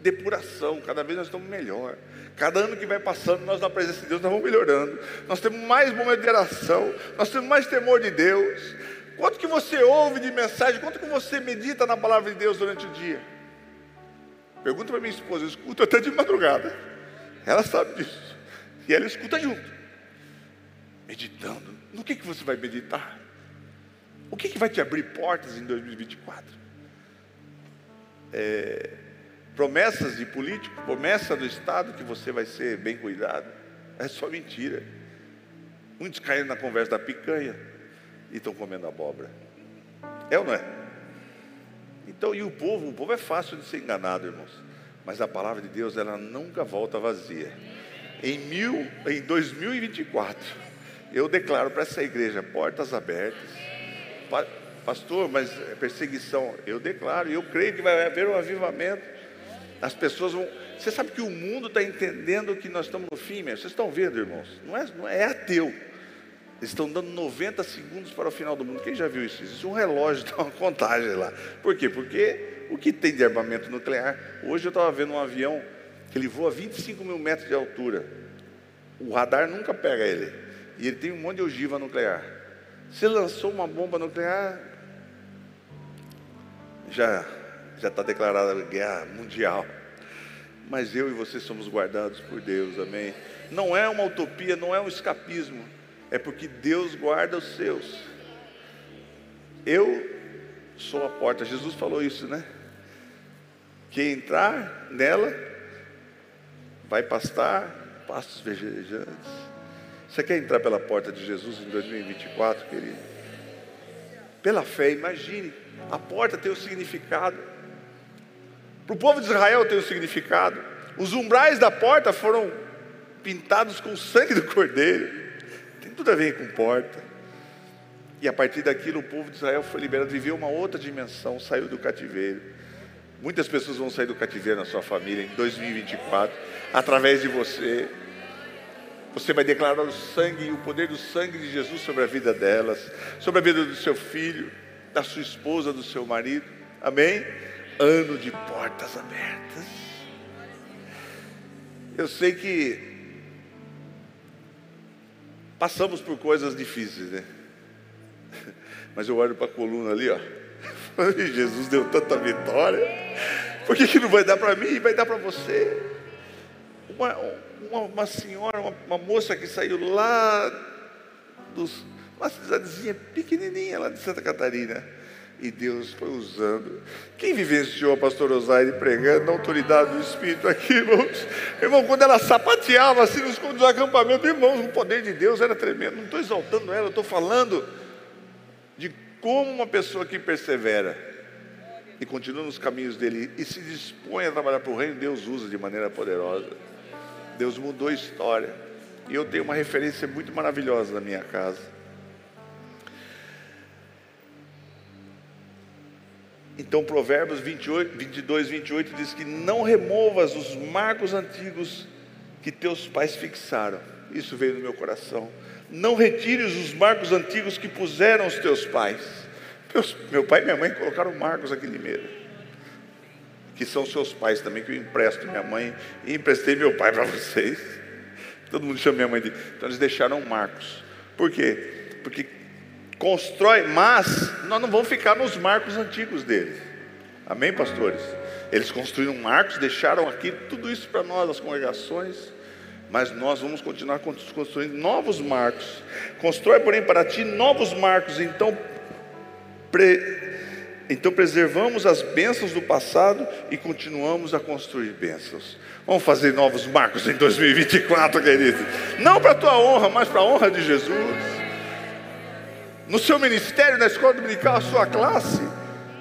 depuração, 0.02 0.82
cada 0.82 1.04
vez 1.04 1.17
nós 1.17 1.28
estamos 1.28 1.47
melhor. 1.47 1.97
Cada 2.36 2.62
ano 2.62 2.75
que 2.75 2.86
vai 2.86 2.99
passando, 2.99 3.45
nós 3.45 3.62
na 3.62 3.69
presença 3.69 4.02
de 4.02 4.08
Deus, 4.08 4.21
nós 4.21 4.32
vamos 4.32 4.43
melhorando. 4.43 4.99
Nós 5.28 5.39
temos 5.39 5.60
mais 5.62 5.93
momento 5.93 6.21
de 6.21 6.28
oração, 6.28 6.93
nós 7.17 7.30
temos 7.30 7.47
mais 7.47 7.67
temor 7.67 7.99
de 7.99 8.10
Deus. 8.10 8.75
Quanto 9.17 9.38
que 9.38 9.45
você 9.45 9.84
ouve 9.84 10.19
de 10.19 10.32
mensagem? 10.32 10.80
Quanto 10.80 10.99
que 10.99 11.06
você 11.06 11.39
medita 11.39 11.86
na 11.86 11.95
palavra 11.95 12.32
de 12.32 12.39
Deus 12.39 12.58
durante 12.58 12.88
o 12.88 12.89
dia? 12.89 13.21
Pergunta 14.63 14.91
para 14.91 15.02
minha 15.02 15.13
esposa, 15.13 15.43
eu 15.43 15.49
escuto 15.49 15.84
até 15.84 15.99
de 15.99 16.10
madrugada. 16.10 16.75
Ela 17.45 17.62
sabe 17.63 17.95
disso. 17.95 18.36
E 18.88 18.93
ela 18.93 19.06
escuta 19.06 19.38
junto. 19.39 19.69
Meditando. 21.08 21.78
No 21.93 22.04
que, 22.04 22.15
que 22.15 22.25
você 22.25 22.43
vai 22.43 22.56
meditar? 22.56 23.19
O 24.32 24.38
que, 24.38 24.49
que 24.49 24.58
vai 24.58 24.69
te 24.69 24.80
abrir 24.80 25.04
portas 25.13 25.58
em 25.58 25.65
2024? 25.65 26.58
É, 28.31 28.89
promessas 29.55 30.17
de 30.17 30.25
político, 30.25 30.81
promessa 30.83 31.35
do 31.35 31.45
Estado 31.45 31.93
que 31.93 32.03
você 32.03 32.31
vai 32.31 32.45
ser 32.45 32.77
bem 32.77 32.97
cuidado. 32.97 33.51
É 33.97 34.07
só 34.07 34.29
mentira. 34.29 34.83
Muitos 35.99 36.19
caíram 36.19 36.47
na 36.47 36.55
conversa 36.55 36.91
da 36.91 36.99
picanha 36.99 37.55
e 38.31 38.37
estão 38.37 38.53
comendo 38.53 38.87
abóbora. 38.87 39.29
É 40.31 40.39
ou 40.39 40.45
não 40.45 40.53
é? 40.53 40.63
Então, 42.07 42.33
e 42.33 42.41
o 42.41 42.49
povo? 42.49 42.89
O 42.89 42.93
povo 42.93 43.13
é 43.13 43.17
fácil 43.17 43.57
de 43.57 43.65
ser 43.65 43.77
enganado, 43.77 44.27
irmãos. 44.27 44.51
Mas 45.05 45.21
a 45.21 45.27
palavra 45.27 45.61
de 45.61 45.67
Deus, 45.67 45.97
ela 45.97 46.17
nunca 46.17 46.63
volta 46.63 46.99
vazia. 46.99 47.51
Em, 48.23 48.37
mil, 48.39 48.87
em 49.07 49.21
2024, 49.21 50.39
eu 51.13 51.27
declaro 51.27 51.69
para 51.71 51.83
essa 51.83 52.03
igreja 52.03 52.41
portas 52.41 52.93
abertas. 52.93 53.49
Pastor, 54.89 55.30
mas 55.30 55.52
é 55.71 55.75
perseguição. 55.75 56.56
Eu 56.65 56.80
declaro, 56.80 57.30
eu 57.30 57.43
creio 57.43 57.75
que 57.75 57.82
vai 57.82 58.08
haver 58.08 58.28
um 58.28 58.36
avivamento. 58.36 59.04
As 59.80 59.93
pessoas 59.93 60.34
vão. 60.34 60.47
Você 60.80 60.89
sabe 60.89 61.12
que 61.12 61.21
o 61.21 61.30
mundo 61.30 61.67
está 61.67 61.84
entendendo 61.84 62.56
que 62.56 62.67
nós 62.67 62.88
estamos 62.88 63.08
no 63.12 63.17
fim, 63.17 63.43
mesmo. 63.43 63.60
Vocês 63.60 63.71
estão 63.71 63.91
vendo, 63.91 64.17
irmãos? 64.17 64.60
Não 64.65 64.75
é, 64.75 64.86
não 64.97 65.08
é, 65.08 65.19
é 65.19 65.23
ateu. 65.25 65.67
Eles 65.67 66.71
estão 66.71 66.91
dando 66.91 67.10
90 67.12 67.63
segundos 67.63 68.12
para 68.12 68.28
o 68.28 68.32
final 68.32 68.56
do 68.56 68.65
mundo. 68.65 68.82
Quem 68.82 68.95
já 68.95 69.08
viu 69.08 69.23
isso? 69.23 69.43
Existe 69.43 69.65
um 69.67 69.71
relógio, 69.71 70.25
tem 70.25 70.34
uma 70.34 70.49
contagem 70.52 71.13
lá. 71.13 71.32
Por 71.62 71.75
quê? 71.75 71.88
Porque 71.88 72.67
o 72.71 72.78
que 72.78 72.91
tem 72.91 73.13
de 73.13 73.23
armamento 73.23 73.69
nuclear? 73.69 74.17
Hoje 74.43 74.65
eu 74.65 74.69
estava 74.69 74.91
vendo 74.91 75.13
um 75.13 75.19
avião 75.19 75.62
que 76.12 76.17
ele 76.17 76.28
voa 76.28 76.49
25 76.49 77.06
mil 77.06 77.19
metros 77.19 77.47
de 77.47 77.54
altura. 77.54 78.06
O 78.99 79.13
radar 79.13 79.47
nunca 79.47 79.71
pega 79.71 80.04
ele. 80.04 80.34
E 80.80 80.88
ele 80.88 80.95
tem 80.95 81.12
um 81.12 81.17
monte 81.17 81.38
de 81.38 81.43
ogiva 81.43 81.78
nuclear. 81.78 82.23
Se 82.91 83.08
lançou 83.08 83.52
uma 83.52 83.67
bomba 83.67 83.99
nuclear, 83.99 84.68
já 86.95 87.25
já 87.80 87.88
está 87.88 88.04
declarada 88.04 88.54
guerra 88.65 89.06
mundial. 89.06 89.65
Mas 90.69 90.95
eu 90.95 91.10
e 91.10 91.13
você 91.13 91.39
somos 91.39 91.67
guardados 91.67 92.19
por 92.19 92.41
Deus, 92.41 92.78
amém? 92.78 93.13
Não 93.49 93.75
é 93.75 93.89
uma 93.89 94.04
utopia, 94.04 94.56
não 94.56 94.75
é 94.75 94.80
um 94.80 94.88
escapismo, 94.88 95.63
é 96.12 96.19
porque 96.19 96.47
Deus 96.47 96.93
guarda 96.93 97.38
os 97.38 97.56
seus. 97.56 98.04
Eu 99.65 100.08
sou 100.78 101.06
a 101.06 101.10
porta, 101.10 101.43
Jesus 101.43 101.73
falou 101.73 102.04
isso, 102.04 102.28
né? 102.28 102.43
Quem 103.89 104.12
entrar 104.12 104.88
nela 104.91 105.34
vai 106.88 107.02
pastar 107.02 108.04
pastos 108.08 108.41
verdejantes. 108.41 109.49
Você 110.08 110.23
quer 110.23 110.38
entrar 110.38 110.60
pela 110.60 110.80
porta 110.80 111.12
de 111.12 111.25
Jesus 111.25 111.60
em 111.60 111.69
2024, 111.69 112.67
querido? 112.67 112.97
Pela 114.41 114.63
fé, 114.63 114.91
imagine, 114.91 115.54
a 115.91 115.99
porta 115.99 116.38
tem 116.38 116.52
um 116.52 116.56
significado. 116.56 117.38
Para 118.86 118.95
o 118.95 118.97
povo 118.97 119.19
de 119.19 119.28
Israel 119.28 119.67
tem 119.67 119.78
um 119.78 119.82
significado. 119.82 120.60
Os 120.97 121.13
umbrais 121.13 121.60
da 121.60 121.69
porta 121.69 122.12
foram 122.12 122.52
pintados 123.23 123.80
com 123.80 123.91
o 123.91 123.97
sangue 123.97 124.34
do 124.34 124.43
cordeiro. 124.43 125.10
Tem 125.82 125.91
tudo 125.91 126.12
a 126.12 126.15
ver 126.15 126.38
com 126.38 126.47
porta. 126.56 127.04
E 128.21 128.28
a 128.28 128.34
partir 128.34 128.62
daquilo 128.62 128.99
o 128.99 129.04
povo 129.04 129.30
de 129.30 129.38
Israel 129.38 129.63
foi 129.63 129.80
liberado, 129.80 130.10
viveu 130.10 130.36
uma 130.36 130.47
outra 130.47 130.80
dimensão, 130.80 131.39
saiu 131.39 131.67
do 131.67 131.78
cativeiro. 131.78 132.41
Muitas 133.21 133.47
pessoas 133.47 133.78
vão 133.78 133.89
sair 133.89 134.06
do 134.06 134.15
cativeiro 134.15 134.60
na 134.60 134.65
sua 134.65 134.82
família 134.82 135.23
em 135.23 135.36
2024, 135.36 136.36
através 136.73 137.21
de 137.21 137.28
você. 137.28 137.88
Você 139.13 139.33
vai 139.33 139.43
declarar 139.43 139.81
o 139.81 139.91
sangue 139.91 140.45
e 140.45 140.51
o 140.51 140.57
poder 140.57 140.87
do 140.87 140.97
sangue 140.97 141.37
de 141.37 141.51
Jesus 141.51 141.81
sobre 141.81 142.03
a 142.03 142.07
vida 142.07 142.33
delas, 142.33 142.91
sobre 143.19 143.39
a 143.39 143.43
vida 143.43 143.65
do 143.65 143.75
seu 143.75 143.95
filho, 143.95 144.51
da 144.93 145.03
sua 145.03 145.21
esposa, 145.21 145.73
do 145.73 145.83
seu 145.83 146.05
marido. 146.05 146.45
Amém? 146.81 147.25
Ano 147.79 148.17
de 148.17 148.31
portas 148.31 148.97
abertas. 148.97 149.65
Eu 151.97 152.07
sei 152.07 152.33
que 152.33 152.79
passamos 155.57 155.99
por 155.99 156.17
coisas 156.17 156.55
difíceis, 156.55 157.09
né? 157.09 157.23
Mas 158.95 159.09
eu 159.09 159.17
olho 159.17 159.35
para 159.35 159.45
a 159.45 159.49
coluna 159.49 159.91
ali, 159.91 160.09
ó. 160.09 160.17
Jesus 161.17 161.67
deu 161.67 161.85
tanta 161.89 162.17
vitória. 162.17 162.85
Por 163.65 163.75
que, 163.75 163.87
que 163.87 163.99
não 163.99 164.09
vai 164.09 164.23
dar 164.23 164.37
para 164.37 164.55
mim? 164.55 164.79
Vai 164.79 164.93
dar 164.93 165.05
para 165.05 165.17
você. 165.17 165.98
Uma, 166.99 167.15
uma, 167.71 167.79
uma 167.83 168.05
senhora, 168.05 168.59
uma, 168.59 168.73
uma, 168.85 168.97
moça 168.97 169.33
que 169.33 169.47
saiu 169.47 169.79
lá 169.93 170.51
dos, 171.55 171.85
uma 172.17 172.29
cidadezinha 172.29 172.93
pequenininha 172.93 173.79
lá 173.79 173.88
de 173.88 173.99
Santa 173.99 174.21
Catarina. 174.21 174.85
E 175.39 175.49
Deus 175.49 175.93
foi 175.93 176.09
usando. 176.09 176.81
Quem 177.17 177.33
vivenciou 177.33 177.93
a 177.93 177.97
pastora 177.97 178.33
Osaire 178.33 178.73
pregando 178.73 179.27
na 179.27 179.31
autoridade 179.31 179.91
do 179.91 180.01
Espírito 180.01 180.45
aqui, 180.49 180.73
irmãos? 180.73 181.25
Irmão, 181.62 181.85
quando 181.85 182.01
ela 182.01 182.19
sapateava 182.19 183.01
assim 183.01 183.21
nos, 183.21 183.39
nos 183.39 183.63
acampamentos, 183.63 184.27
irmãos, 184.27 184.65
o 184.65 184.67
poder 184.67 185.01
de 185.01 185.13
Deus 185.13 185.39
era 185.39 185.55
tremendo. 185.55 185.95
Não 185.95 186.03
estou 186.03 186.19
exaltando 186.19 186.73
ela, 186.73 186.89
estou 186.89 187.05
falando 187.05 187.65
de 188.77 188.93
como 189.21 189.49
uma 189.49 189.65
pessoa 189.65 190.05
que 190.05 190.19
persevera 190.19 190.97
e 192.01 192.05
continua 192.05 192.43
nos 192.43 192.57
caminhos 192.57 192.97
dele 192.97 193.31
e 193.38 193.45
se 193.45 193.62
dispõe 193.62 194.25
a 194.25 194.31
trabalhar 194.33 194.59
para 194.59 194.71
o 194.71 194.75
reino, 194.75 194.95
Deus 194.95 195.25
usa 195.25 195.47
de 195.47 195.57
maneira 195.57 195.89
poderosa. 195.89 196.49
Deus 197.39 197.58
mudou 197.58 197.88
a 197.88 197.93
história. 197.93 198.54
E 199.08 199.15
eu 199.15 199.23
tenho 199.23 199.45
uma 199.45 199.56
referência 199.56 200.06
muito 200.06 200.32
maravilhosa 200.34 200.93
na 200.93 200.99
minha 200.99 201.23
casa. 201.23 201.62
Então, 206.58 206.84
Provérbios 206.84 207.39
28, 207.39 207.97
22, 207.97 208.49
28 208.49 208.93
diz 208.93 209.13
que 209.13 209.23
não 209.23 209.63
removas 209.63 210.36
os 210.36 210.54
marcos 210.54 211.13
antigos 211.13 211.88
que 212.43 212.52
teus 212.52 212.89
pais 212.89 213.15
fixaram. 213.15 213.80
Isso 214.12 214.36
veio 214.36 214.56
no 214.56 214.60
meu 214.60 214.73
coração. 214.73 215.32
Não 215.71 215.95
retires 215.95 216.54
os 216.58 216.73
marcos 216.73 217.13
antigos 217.13 217.58
que 217.58 217.69
puseram 217.69 218.28
os 218.28 218.38
teus 218.39 218.65
pais. 218.65 219.02
Meu 220.12 220.25
pai 220.25 220.41
e 220.41 220.43
minha 220.43 220.58
mãe 220.58 220.73
colocaram 220.73 221.15
marcos 221.15 221.54
aqui 221.54 221.65
em 221.65 221.69
Limeira. 221.69 222.18
Que 223.59 223.65
são 223.65 223.85
seus 223.85 224.13
pais 224.13 224.39
também, 224.39 224.63
que 224.63 224.71
eu 224.71 224.75
empresto 224.77 225.27
minha 225.27 225.43
mãe 225.43 225.75
e 226.05 226.13
emprestei 226.13 226.55
meu 226.55 226.77
pai 226.77 226.93
para 226.93 227.03
vocês. 227.03 227.59
Todo 228.49 228.65
mundo 228.65 228.79
chama 228.79 228.95
minha 228.95 229.07
mãe 229.09 229.19
de. 229.19 229.27
Então 229.27 229.67
eles 229.67 229.77
deixaram 229.77 230.21
marcos. 230.21 230.81
Por 231.17 231.29
quê? 231.29 231.97
Porque 232.01 232.25
constrói, 232.97 233.63
mas 233.63 234.45
nós 234.45 234.61
não 234.61 234.71
vamos 234.71 234.87
ficar 234.87 235.17
nos 235.17 235.35
marcos 235.35 235.75
antigos 235.75 236.23
deles. 236.23 236.57
Amém, 237.27 237.51
pastores? 237.51 237.99
Eles 238.49 238.71
construíram 238.71 239.15
marcos, 239.15 239.57
deixaram 239.57 240.07
aqui 240.07 240.31
tudo 240.47 240.71
isso 240.71 240.87
para 240.87 241.03
nós, 241.03 241.29
as 241.29 241.41
congregações 241.41 242.31
mas 242.89 243.11
nós 243.11 243.39
vamos 243.39 243.61
continuar 243.61 243.99
construindo 243.99 244.73
novos 244.73 245.19
marcos. 245.19 245.83
Constrói, 246.19 246.59
porém, 246.61 246.81
para 246.81 247.05
ti 247.05 247.23
novos 247.23 247.71
marcos. 247.71 248.19
Então, 248.19 248.57
pre... 249.71 250.18
então 250.89 251.12
preservamos 251.12 251.86
as 251.86 252.02
bênçãos 252.02 252.52
do 252.52 252.62
passado 252.63 253.28
e 253.52 253.58
continuamos 253.58 254.34
a 254.34 254.39
construir 254.39 254.91
bênçãos. 254.93 255.56
Vamos 255.86 256.04
fazer 256.04 256.34
novos 256.34 256.65
marcos 256.65 257.08
em 257.08 257.13
2024, 257.13 258.23
querido. 258.23 258.58
Não 258.99 259.21
para 259.21 259.32
a 259.32 259.36
tua 259.36 259.58
honra, 259.58 259.88
mas 259.88 260.08
para 260.08 260.21
a 260.21 260.23
honra 260.23 260.49
de 260.49 260.63
Jesus. 260.63 261.15
No 262.88 262.97
seu 262.97 263.19
ministério, 263.19 263.78
na 263.78 263.86
escola 263.86 264.15
dominical, 264.15 264.56
a 264.56 264.62
sua 264.62 264.88
classe 264.88 265.41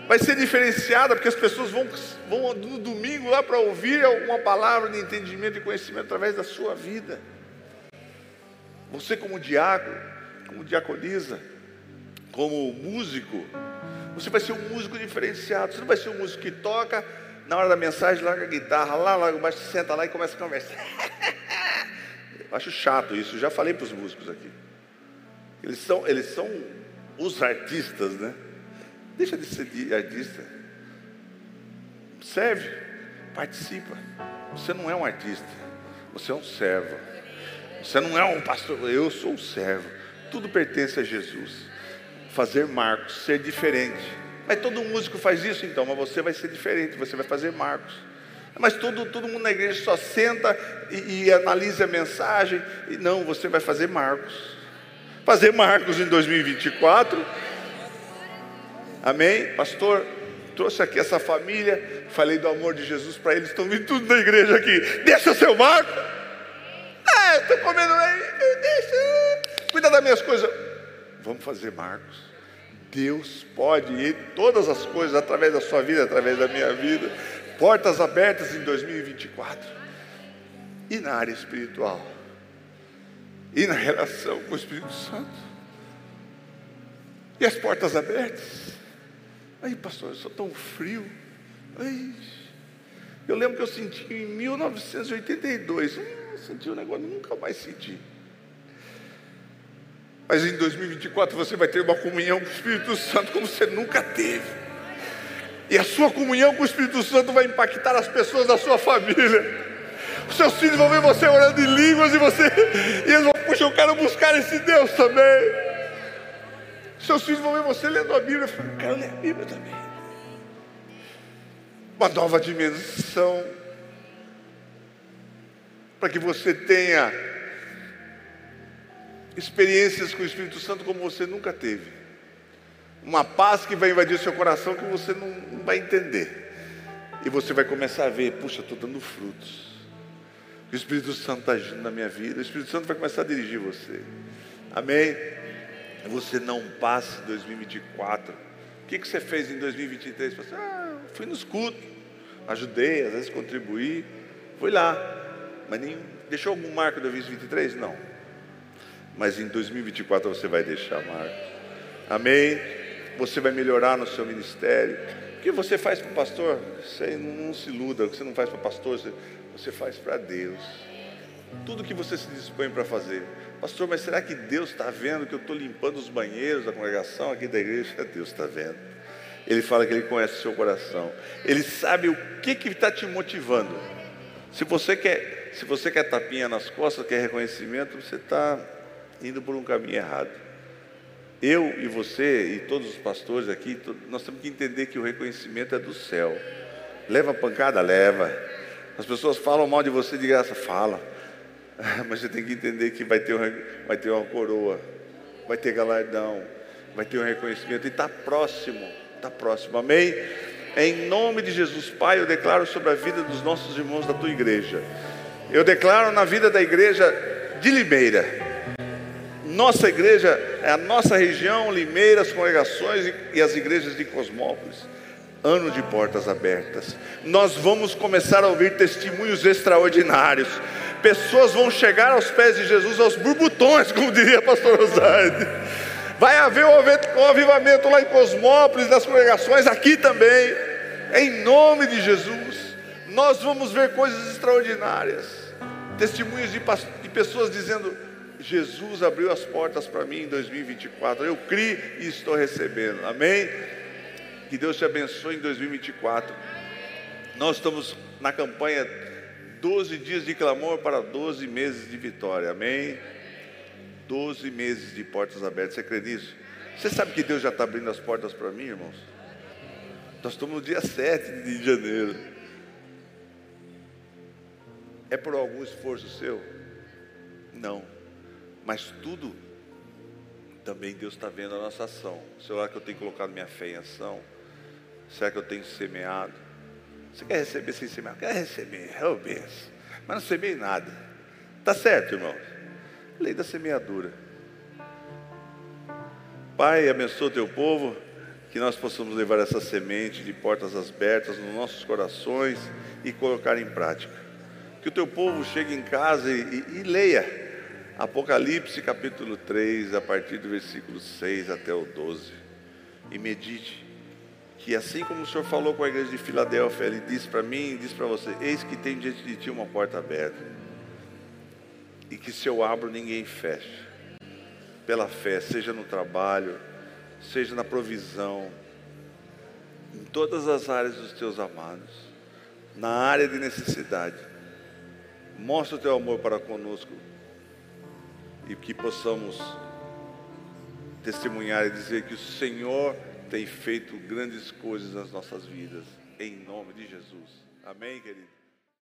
vai 0.08 0.18
ser 0.18 0.36
diferenciada, 0.36 1.14
porque 1.14 1.28
as 1.28 1.34
pessoas 1.34 1.70
vão, 1.70 1.86
vão 2.30 2.54
no 2.54 2.78
domingo 2.78 3.28
lá 3.28 3.42
para 3.42 3.58
ouvir 3.58 4.02
uma 4.24 4.38
palavra 4.38 4.88
de 4.88 4.98
entendimento 4.98 5.58
e 5.58 5.60
conhecimento 5.60 6.06
através 6.06 6.34
da 6.34 6.42
sua 6.42 6.74
vida. 6.74 7.20
Você, 8.90 9.18
como 9.18 9.38
diácono, 9.38 10.00
como 10.46 10.64
diaconisa, 10.64 11.38
como 12.32 12.72
músico, 12.72 13.44
você 14.20 14.30
vai 14.30 14.40
ser 14.40 14.52
um 14.52 14.68
músico 14.68 14.98
diferenciado. 14.98 15.72
Você 15.72 15.80
não 15.80 15.86
vai 15.86 15.96
ser 15.96 16.08
um 16.10 16.18
músico 16.18 16.42
que 16.42 16.50
toca, 16.50 17.04
na 17.46 17.56
hora 17.56 17.68
da 17.68 17.76
mensagem, 17.76 18.22
larga 18.22 18.44
a 18.44 18.48
guitarra 18.48 18.94
lá, 18.94 19.16
larga 19.16 19.38
baixo, 19.38 19.58
senta 19.58 19.94
lá 19.94 20.04
e 20.04 20.08
começa 20.08 20.34
a 20.34 20.38
conversar. 20.38 20.76
Eu 22.50 22.56
acho 22.56 22.70
chato 22.70 23.14
isso, 23.14 23.38
já 23.38 23.50
falei 23.50 23.74
para 23.74 23.84
os 23.84 23.92
músicos 23.92 24.28
aqui. 24.28 24.50
Eles 25.62 25.78
são, 25.78 26.06
eles 26.06 26.26
são 26.26 26.48
os 27.18 27.42
artistas, 27.42 28.12
né? 28.14 28.34
Deixa 29.16 29.36
de 29.36 29.44
ser 29.44 29.92
artista. 29.92 30.42
Serve, 32.22 32.70
participa. 33.34 33.96
Você 34.52 34.72
não 34.72 34.90
é 34.90 34.94
um 34.94 35.04
artista, 35.04 35.46
você 36.12 36.32
é 36.32 36.34
um 36.34 36.42
servo. 36.42 36.96
Você 37.82 38.00
não 38.00 38.18
é 38.18 38.24
um 38.24 38.40
pastor, 38.40 38.78
eu 38.90 39.10
sou 39.10 39.32
um 39.32 39.38
servo. 39.38 39.88
Tudo 40.30 40.48
pertence 40.48 40.98
a 40.98 41.02
Jesus. 41.02 41.66
Fazer 42.38 42.68
marcos, 42.68 43.24
ser 43.24 43.40
diferente. 43.40 43.98
Mas 44.46 44.60
todo 44.60 44.80
músico 44.84 45.18
faz 45.18 45.44
isso 45.44 45.66
então, 45.66 45.84
mas 45.84 45.96
você 45.96 46.22
vai 46.22 46.32
ser 46.32 46.46
diferente, 46.46 46.96
você 46.96 47.16
vai 47.16 47.26
fazer 47.26 47.50
marcos. 47.50 47.92
Mas 48.56 48.74
todo, 48.74 49.06
todo 49.06 49.26
mundo 49.26 49.42
na 49.42 49.50
igreja 49.50 49.82
só 49.82 49.96
senta 49.96 50.56
e, 50.88 51.24
e 51.24 51.32
analisa 51.32 51.82
a 51.82 51.88
mensagem. 51.88 52.62
E 52.88 52.96
não, 52.96 53.24
você 53.24 53.48
vai 53.48 53.60
fazer 53.60 53.88
marcos. 53.88 54.56
Fazer 55.24 55.52
marcos 55.52 55.98
em 55.98 56.06
2024 56.06 57.26
Amém? 59.02 59.54
Pastor, 59.54 60.04
trouxe 60.56 60.82
aqui 60.82 60.98
essa 60.98 61.18
família, 61.18 62.06
falei 62.10 62.38
do 62.38 62.48
amor 62.48 62.74
de 62.74 62.84
Jesus 62.84 63.16
para 63.16 63.34
eles, 63.34 63.48
estão 63.48 63.68
vindo 63.68 63.86
tudo 63.86 64.06
na 64.06 64.20
igreja 64.20 64.56
aqui. 64.56 64.80
Deixa 65.04 65.34
seu 65.34 65.54
marco. 65.54 65.90
Ah, 67.06 67.36
estou 67.38 67.58
comendo 67.58 67.92
aí, 67.92 68.20
deixa. 68.60 69.66
Cuida 69.72 69.90
das 69.90 70.02
minhas 70.02 70.22
coisas. 70.22 70.50
Vamos 71.22 71.44
fazer 71.44 71.72
marcos. 71.72 72.27
Deus 72.90 73.44
pode 73.54 73.92
ir 73.92 74.14
todas 74.34 74.68
as 74.68 74.84
coisas 74.86 75.14
através 75.14 75.52
da 75.52 75.60
sua 75.60 75.82
vida, 75.82 76.04
através 76.04 76.38
da 76.38 76.48
minha 76.48 76.72
vida. 76.72 77.10
Portas 77.58 78.00
abertas 78.00 78.54
em 78.54 78.64
2024. 78.64 79.68
E 80.90 80.98
na 80.98 81.14
área 81.14 81.32
espiritual. 81.32 82.04
E 83.54 83.66
na 83.66 83.74
relação 83.74 84.42
com 84.44 84.54
o 84.54 84.56
Espírito 84.56 84.92
Santo. 84.92 85.30
E 87.40 87.46
as 87.46 87.54
portas 87.54 87.94
abertas. 87.94 88.72
Aí, 89.62 89.74
pastor, 89.74 90.10
eu 90.10 90.14
sou 90.14 90.30
tão 90.30 90.50
frio. 90.50 91.04
Ai, 91.78 92.14
eu 93.26 93.36
lembro 93.36 93.56
que 93.56 93.62
eu 93.62 93.66
senti 93.66 94.12
em 94.12 94.26
1982. 94.26 95.98
Hum, 95.98 96.02
senti 96.46 96.70
um 96.70 96.74
negócio, 96.74 97.06
nunca 97.06 97.36
mais 97.36 97.56
senti. 97.56 97.98
Mas 100.28 100.44
em 100.44 100.56
2024 100.58 101.34
você 101.34 101.56
vai 101.56 101.66
ter 101.66 101.80
uma 101.80 101.94
comunhão 101.94 102.38
com 102.38 102.46
o 102.46 102.52
Espírito 102.52 102.94
Santo 102.96 103.32
como 103.32 103.46
você 103.46 103.64
nunca 103.64 104.02
teve. 104.02 104.44
E 105.70 105.78
a 105.78 105.82
sua 105.82 106.10
comunhão 106.10 106.54
com 106.54 106.62
o 106.62 106.66
Espírito 106.66 107.02
Santo 107.02 107.32
vai 107.32 107.46
impactar 107.46 107.96
as 107.96 108.06
pessoas 108.06 108.46
da 108.46 108.58
sua 108.58 108.76
família. 108.76 109.68
Os 110.28 110.36
seus 110.36 110.52
filhos 110.54 110.76
vão 110.76 110.90
ver 110.90 111.00
você 111.00 111.26
orando 111.26 111.58
em 111.58 111.74
línguas 111.74 112.12
e 112.12 112.18
você. 112.18 112.42
E 113.06 113.10
eles 113.10 113.24
vão, 113.24 113.32
puxa, 113.46 113.64
eu 113.64 113.72
quero 113.72 113.94
buscar 113.94 114.38
esse 114.38 114.58
Deus 114.58 114.92
também. 114.92 115.68
Seus 117.00 117.22
filhos 117.22 117.40
vão 117.40 117.54
ver 117.54 117.62
você 117.62 117.88
lendo 117.88 118.14
a 118.14 118.20
Bíblia 118.20 118.44
e 118.44 118.48
falar, 118.48 118.68
eu 118.70 118.76
quero 118.76 118.96
ler 118.96 119.08
a 119.08 119.16
Bíblia 119.16 119.46
também. 119.46 119.74
Uma 121.98 122.08
nova 122.10 122.38
dimensão. 122.38 123.42
Para 125.98 126.10
que 126.10 126.18
você 126.18 126.52
tenha 126.52 127.10
experiências 129.38 130.12
com 130.12 130.22
o 130.22 130.26
Espírito 130.26 130.58
Santo 130.58 130.84
como 130.84 130.98
você 130.98 131.24
nunca 131.24 131.52
teve. 131.52 131.92
Uma 133.04 133.24
paz 133.24 133.64
que 133.64 133.76
vai 133.76 133.90
invadir 133.90 134.16
o 134.16 134.18
seu 134.18 134.32
coração 134.32 134.74
que 134.74 134.84
você 134.84 135.14
não, 135.14 135.64
vai 135.64 135.78
entender. 135.78 136.50
E 137.24 137.30
você 137.30 137.52
vai 137.52 137.64
começar 137.64 138.06
a 138.06 138.10
ver, 138.10 138.32
puxa, 138.32 138.60
estou 138.60 138.76
dando 138.76 139.00
frutos. 139.00 139.68
O 140.72 140.76
Espírito 140.76 141.12
Santo 141.12 141.40
está 141.40 141.52
agindo 141.52 141.80
na 141.80 141.90
minha 141.90 142.08
vida. 142.08 142.38
O 142.38 142.42
Espírito 142.42 142.70
Santo 142.70 142.86
vai 142.86 142.96
começar 142.96 143.22
a 143.22 143.24
dirigir 143.24 143.60
você. 143.60 144.02
Amém? 144.74 145.16
Você 146.08 146.40
não 146.40 146.60
passe 146.80 147.22
2024. 147.22 148.34
O 148.34 148.86
que, 148.88 148.98
que 148.98 149.06
você 149.06 149.20
fez 149.20 149.50
em 149.50 149.58
2023? 149.58 150.34
Você, 150.34 150.54
ah, 150.54 150.96
fui 151.14 151.26
nos 151.26 151.44
cultos, 151.44 151.80
ajudei, 152.48 153.06
às 153.06 153.12
vezes 153.12 153.30
contribuí, 153.30 154.04
fui 154.58 154.70
lá. 154.70 154.96
Mas 155.68 155.80
nem, 155.80 155.98
deixou 156.28 156.50
algum 156.50 156.72
marco 156.72 156.98
em 156.98 157.02
2023? 157.02 157.76
Não 157.76 158.17
mas 159.18 159.38
em 159.40 159.48
2024 159.48 160.28
você 160.28 160.46
vai 160.46 160.62
deixar 160.62 161.04
marcos. 161.04 161.48
Amém? 162.08 162.58
Você 163.18 163.40
vai 163.40 163.50
melhorar 163.50 163.98
no 163.98 164.06
seu 164.06 164.24
ministério. 164.24 164.96
O 165.36 165.40
que 165.40 165.50
você 165.50 165.76
faz 165.76 166.00
para 166.00 166.12
o 166.12 166.14
pastor? 166.14 166.60
Você 166.82 167.16
não, 167.16 167.52
se 167.52 167.68
iluda. 167.68 168.04
O 168.04 168.10
que 168.10 168.16
você 168.16 168.22
não 168.22 168.34
faz 168.34 168.48
para 168.48 168.58
o 168.58 168.62
pastor, 168.62 168.96
você, 168.96 169.12
você 169.56 169.72
faz 169.72 169.96
para 169.96 170.16
Deus. 170.16 170.60
Tudo 171.66 171.82
que 171.82 171.92
você 171.92 172.16
se 172.16 172.28
dispõe 172.28 172.70
para 172.70 172.84
fazer. 172.84 173.24
Pastor, 173.60 173.88
mas 173.88 174.02
será 174.02 174.22
que 174.22 174.36
Deus 174.36 174.70
está 174.70 174.88
vendo 174.88 175.26
que 175.26 175.34
eu 175.34 175.40
estou 175.40 175.56
limpando 175.56 175.96
os 175.96 176.08
banheiros 176.08 176.64
da 176.64 176.72
congregação 176.72 177.32
aqui 177.32 177.48
da 177.48 177.58
igreja? 177.58 177.92
Deus 178.14 178.28
está 178.28 178.46
vendo. 178.46 178.76
Ele 179.48 179.62
fala 179.62 179.84
que 179.84 179.94
Ele 179.94 180.02
conhece 180.02 180.34
o 180.34 180.42
seu 180.42 180.52
coração. 180.52 181.12
Ele 181.44 181.64
sabe 181.64 182.08
o 182.08 182.16
que 182.40 182.56
está 182.68 182.92
te 182.92 183.04
motivando. 183.04 183.76
Se 184.52 184.62
você 184.62 184.96
quer, 184.96 185.50
se 185.54 185.64
você 185.64 185.90
quer 185.90 186.04
tapinha 186.04 186.48
nas 186.48 186.70
costas, 186.70 187.04
quer 187.04 187.20
reconhecimento, 187.20 188.00
você 188.00 188.16
está 188.16 188.77
indo 189.22 189.42
por 189.42 189.54
um 189.54 189.62
caminho 189.62 189.96
errado. 189.96 190.30
Eu 191.40 191.72
e 191.78 191.86
você 191.86 192.54
e 192.54 192.58
todos 192.60 192.88
os 192.88 192.96
pastores 192.96 193.48
aqui, 193.48 193.80
nós 194.08 194.22
temos 194.22 194.40
que 194.40 194.48
entender 194.48 194.86
que 194.86 194.98
o 194.98 195.02
reconhecimento 195.02 195.74
é 195.74 195.78
do 195.78 195.94
céu. 195.94 196.36
Leva 197.08 197.32
pancada? 197.32 197.80
Leva. 197.80 198.30
As 198.98 199.06
pessoas 199.06 199.36
falam 199.36 199.66
mal 199.66 199.82
de 199.82 199.90
você 199.90 200.18
de 200.18 200.26
graça? 200.26 200.54
Fala. 200.54 201.00
Mas 202.08 202.20
você 202.20 202.28
tem 202.28 202.44
que 202.44 202.54
entender 202.54 202.90
que 202.90 203.04
vai 203.04 203.20
ter, 203.20 203.36
vai 203.86 203.96
ter 203.96 204.10
uma 204.10 204.24
coroa, 204.24 204.80
vai 205.46 205.56
ter 205.56 205.72
galardão, 205.72 206.42
vai 206.96 207.04
ter 207.04 207.18
um 207.18 207.24
reconhecimento 207.24 207.86
e 207.86 207.88
está 207.88 208.08
próximo, 208.08 208.84
está 209.14 209.30
próximo. 209.30 209.78
Amém? 209.78 210.12
Em 210.76 211.06
nome 211.06 211.40
de 211.40 211.52
Jesus, 211.52 211.88
Pai, 211.88 212.18
eu 212.18 212.26
declaro 212.26 212.66
sobre 212.66 212.90
a 212.90 212.94
vida 212.94 213.22
dos 213.22 213.42
nossos 213.42 213.78
irmãos 213.78 214.06
da 214.06 214.14
tua 214.14 214.28
igreja. 214.28 214.82
Eu 215.52 215.62
declaro 215.62 216.10
na 216.12 216.24
vida 216.24 216.50
da 216.50 216.60
igreja 216.60 217.14
de 217.60 217.70
Limeira 217.70 218.47
nossa 219.58 219.88
igreja, 219.88 220.40
é 220.62 220.70
a 220.70 220.76
nossa 220.76 221.16
região, 221.16 221.72
Limeira, 221.72 222.20
as 222.20 222.30
congregações 222.30 223.12
e 223.34 223.42
as 223.42 223.56
igrejas 223.56 223.96
de 223.96 224.04
Cosmópolis. 224.04 224.86
Ano 225.42 225.72
de 225.72 225.82
portas 225.82 226.28
abertas. 226.28 226.94
Nós 227.24 227.56
vamos 227.56 227.92
começar 227.92 228.44
a 228.44 228.46
ouvir 228.46 228.76
testemunhos 228.76 229.44
extraordinários. 229.44 230.46
Pessoas 231.02 231.54
vão 231.54 231.72
chegar 231.72 232.12
aos 232.12 232.30
pés 232.30 232.54
de 232.54 232.68
Jesus 232.68 233.00
aos 233.00 233.16
burbotões, 233.16 233.90
como 233.90 234.12
diria 234.12 234.40
pastor 234.40 234.78
Rosário. 234.78 235.48
Vai 236.20 236.38
haver 236.38 236.64
um 236.64 237.24
avivamento 237.24 237.88
lá 237.88 238.00
em 238.00 238.04
Cosmópolis, 238.06 238.88
nas 238.88 239.04
congregações, 239.04 239.66
aqui 239.66 239.96
também. 239.96 240.54
Em 241.16 241.42
nome 241.42 241.88
de 241.88 242.00
Jesus, 242.00 242.76
nós 243.08 243.42
vamos 243.42 243.72
ver 243.72 243.90
coisas 243.90 244.30
extraordinárias. 244.30 245.24
Testemunhos 245.98 246.52
de, 246.52 246.60
de 247.02 247.08
pessoas 247.08 247.50
dizendo: 247.50 248.07
Jesus 248.40 249.02
abriu 249.02 249.30
as 249.32 249.44
portas 249.44 249.86
para 249.86 250.04
mim 250.04 250.22
em 250.22 250.28
2024. 250.28 251.24
Eu 251.24 251.36
criei 251.36 251.96
e 252.00 252.06
estou 252.06 252.34
recebendo. 252.34 253.04
Amém? 253.04 253.48
Que 254.48 254.56
Deus 254.56 254.76
te 254.76 254.84
abençoe 254.84 255.36
em 255.36 255.40
2024. 255.40 256.34
Nós 257.36 257.56
estamos 257.56 257.96
na 258.20 258.32
campanha 258.32 258.86
12 259.60 259.98
dias 259.98 260.24
de 260.24 260.34
clamor 260.34 260.78
para 260.78 261.00
12 261.00 261.46
meses 261.46 261.90
de 261.90 261.96
vitória. 261.96 262.50
Amém? 262.50 262.98
12 264.06 264.50
meses 264.50 264.94
de 264.94 265.04
portas 265.04 265.42
abertas. 265.42 265.74
Você 265.74 265.82
crê 265.82 266.00
nisso? 266.00 266.34
Você 266.76 266.88
sabe 266.88 267.12
que 267.12 267.22
Deus 267.22 267.42
já 267.42 267.48
está 267.48 267.64
abrindo 267.64 267.90
as 267.90 267.98
portas 267.98 268.32
para 268.32 268.50
mim, 268.50 268.64
irmãos? 268.64 268.96
Nós 270.22 270.32
estamos 270.32 270.54
no 270.56 270.62
dia 270.62 270.80
7 270.80 271.42
de 271.42 271.64
janeiro. 271.64 272.16
É 275.10 275.16
por 275.16 275.34
algum 275.34 275.62
esforço 275.62 276.08
seu? 276.08 276.40
Não. 277.52 277.97
Mas 278.68 278.92
tudo 279.02 279.34
também 280.62 280.92
Deus 280.92 281.14
está 281.14 281.30
vendo 281.30 281.54
a 281.54 281.58
nossa 281.58 281.84
ação. 281.84 282.22
Será 282.38 282.68
que 282.68 282.76
eu 282.76 282.82
tenho 282.82 282.98
colocado 282.98 283.30
minha 283.30 283.46
fé 283.46 283.70
em 283.70 283.76
ação? 283.76 284.20
Será 285.08 285.30
que 285.30 285.38
eu 285.38 285.42
tenho 285.42 285.64
semeado? 285.64 286.34
Você 287.14 287.24
quer 287.24 287.38
receber 287.38 287.72
sem 287.72 287.88
semear? 287.88 288.18
Quer 288.18 288.34
receber, 288.34 288.90
é 288.94 289.06
o 289.06 289.16
benção. 289.16 289.72
Mas 290.06 290.16
não 290.16 290.20
semei 290.20 290.54
nada. 290.54 290.92
Tá 291.64 291.72
certo, 291.72 292.16
irmãos? 292.16 292.36
Lei 293.18 293.32
da 293.32 293.42
semeadura. 293.42 294.12
Pai, 296.54 296.90
abençoa 296.90 297.28
o 297.28 297.30
teu 297.30 297.48
povo, 297.48 297.96
que 298.50 298.58
nós 298.58 298.76
possamos 298.76 299.16
levar 299.16 299.38
essa 299.38 299.62
semente 299.62 300.22
de 300.22 300.34
portas 300.34 300.76
abertas 300.76 301.38
nos 301.38 301.54
nossos 301.54 301.84
corações 301.84 302.58
e 303.02 303.14
colocar 303.14 303.56
em 303.56 303.70
prática. 303.70 304.12
Que 304.82 304.88
o 304.90 304.92
teu 304.92 305.06
povo 305.06 305.42
chegue 305.42 305.72
em 305.72 305.80
casa 305.80 306.30
e, 306.30 306.42
e, 306.42 306.80
e 306.80 306.82
leia 306.82 307.47
Apocalipse 307.98 308.80
capítulo 308.80 309.36
3, 309.36 309.92
a 309.92 310.00
partir 310.00 310.38
do 310.38 310.48
versículo 310.48 311.00
6 311.00 311.50
até 311.50 311.74
o 311.74 311.84
12. 311.84 312.32
E 313.10 313.18
medite 313.18 313.84
que 314.56 314.76
assim 314.76 315.02
como 315.02 315.22
o 315.22 315.26
Senhor 315.26 315.42
falou 315.42 315.74
com 315.74 315.82
a 315.82 315.88
igreja 315.88 316.08
de 316.08 316.16
Filadélfia, 316.16 316.86
Ele 316.86 317.00
disse 317.00 317.26
para 317.26 317.42
mim 317.42 317.72
e 317.72 317.76
disse 317.76 317.96
para 317.96 318.06
você: 318.06 318.36
Eis 318.40 318.62
que 318.62 318.76
tem 318.76 319.00
diante 319.00 319.24
de 319.24 319.34
ti 319.34 319.50
uma 319.50 319.66
porta 319.66 319.98
aberta, 319.98 320.38
e 322.08 322.16
que 322.16 322.30
se 322.30 322.48
eu 322.48 322.62
abro, 322.62 322.88
ninguém 322.88 323.24
fecha. 323.24 323.88
Pela 324.86 325.08
fé, 325.08 325.40
seja 325.40 325.72
no 325.72 325.82
trabalho, 325.82 326.56
seja 327.20 327.52
na 327.52 327.64
provisão, 327.64 328.48
em 329.92 330.04
todas 330.04 330.46
as 330.46 330.68
áreas 330.68 330.94
dos 330.94 331.14
teus 331.14 331.40
amados, 331.40 331.90
na 332.76 332.90
área 332.90 333.26
de 333.26 333.40
necessidade. 333.40 334.18
Mostra 335.36 335.76
o 335.76 335.80
teu 335.80 335.96
amor 335.96 336.20
para 336.20 336.38
conosco 336.38 336.92
e 338.48 338.56
que 338.56 338.72
possamos 338.72 339.38
testemunhar 341.04 341.66
e 341.66 341.70
dizer 341.70 342.06
que 342.06 342.14
o 342.14 342.18
Senhor 342.18 342.94
tem 343.30 343.46
feito 343.46 343.96
grandes 344.08 344.50
coisas 344.50 344.94
nas 344.94 345.12
nossas 345.12 345.44
vidas, 345.44 345.84
em 346.18 346.36
nome 346.36 346.72
de 346.72 346.86
Jesus. 346.86 347.44
Amém, 347.64 348.00
querido? 348.00 348.37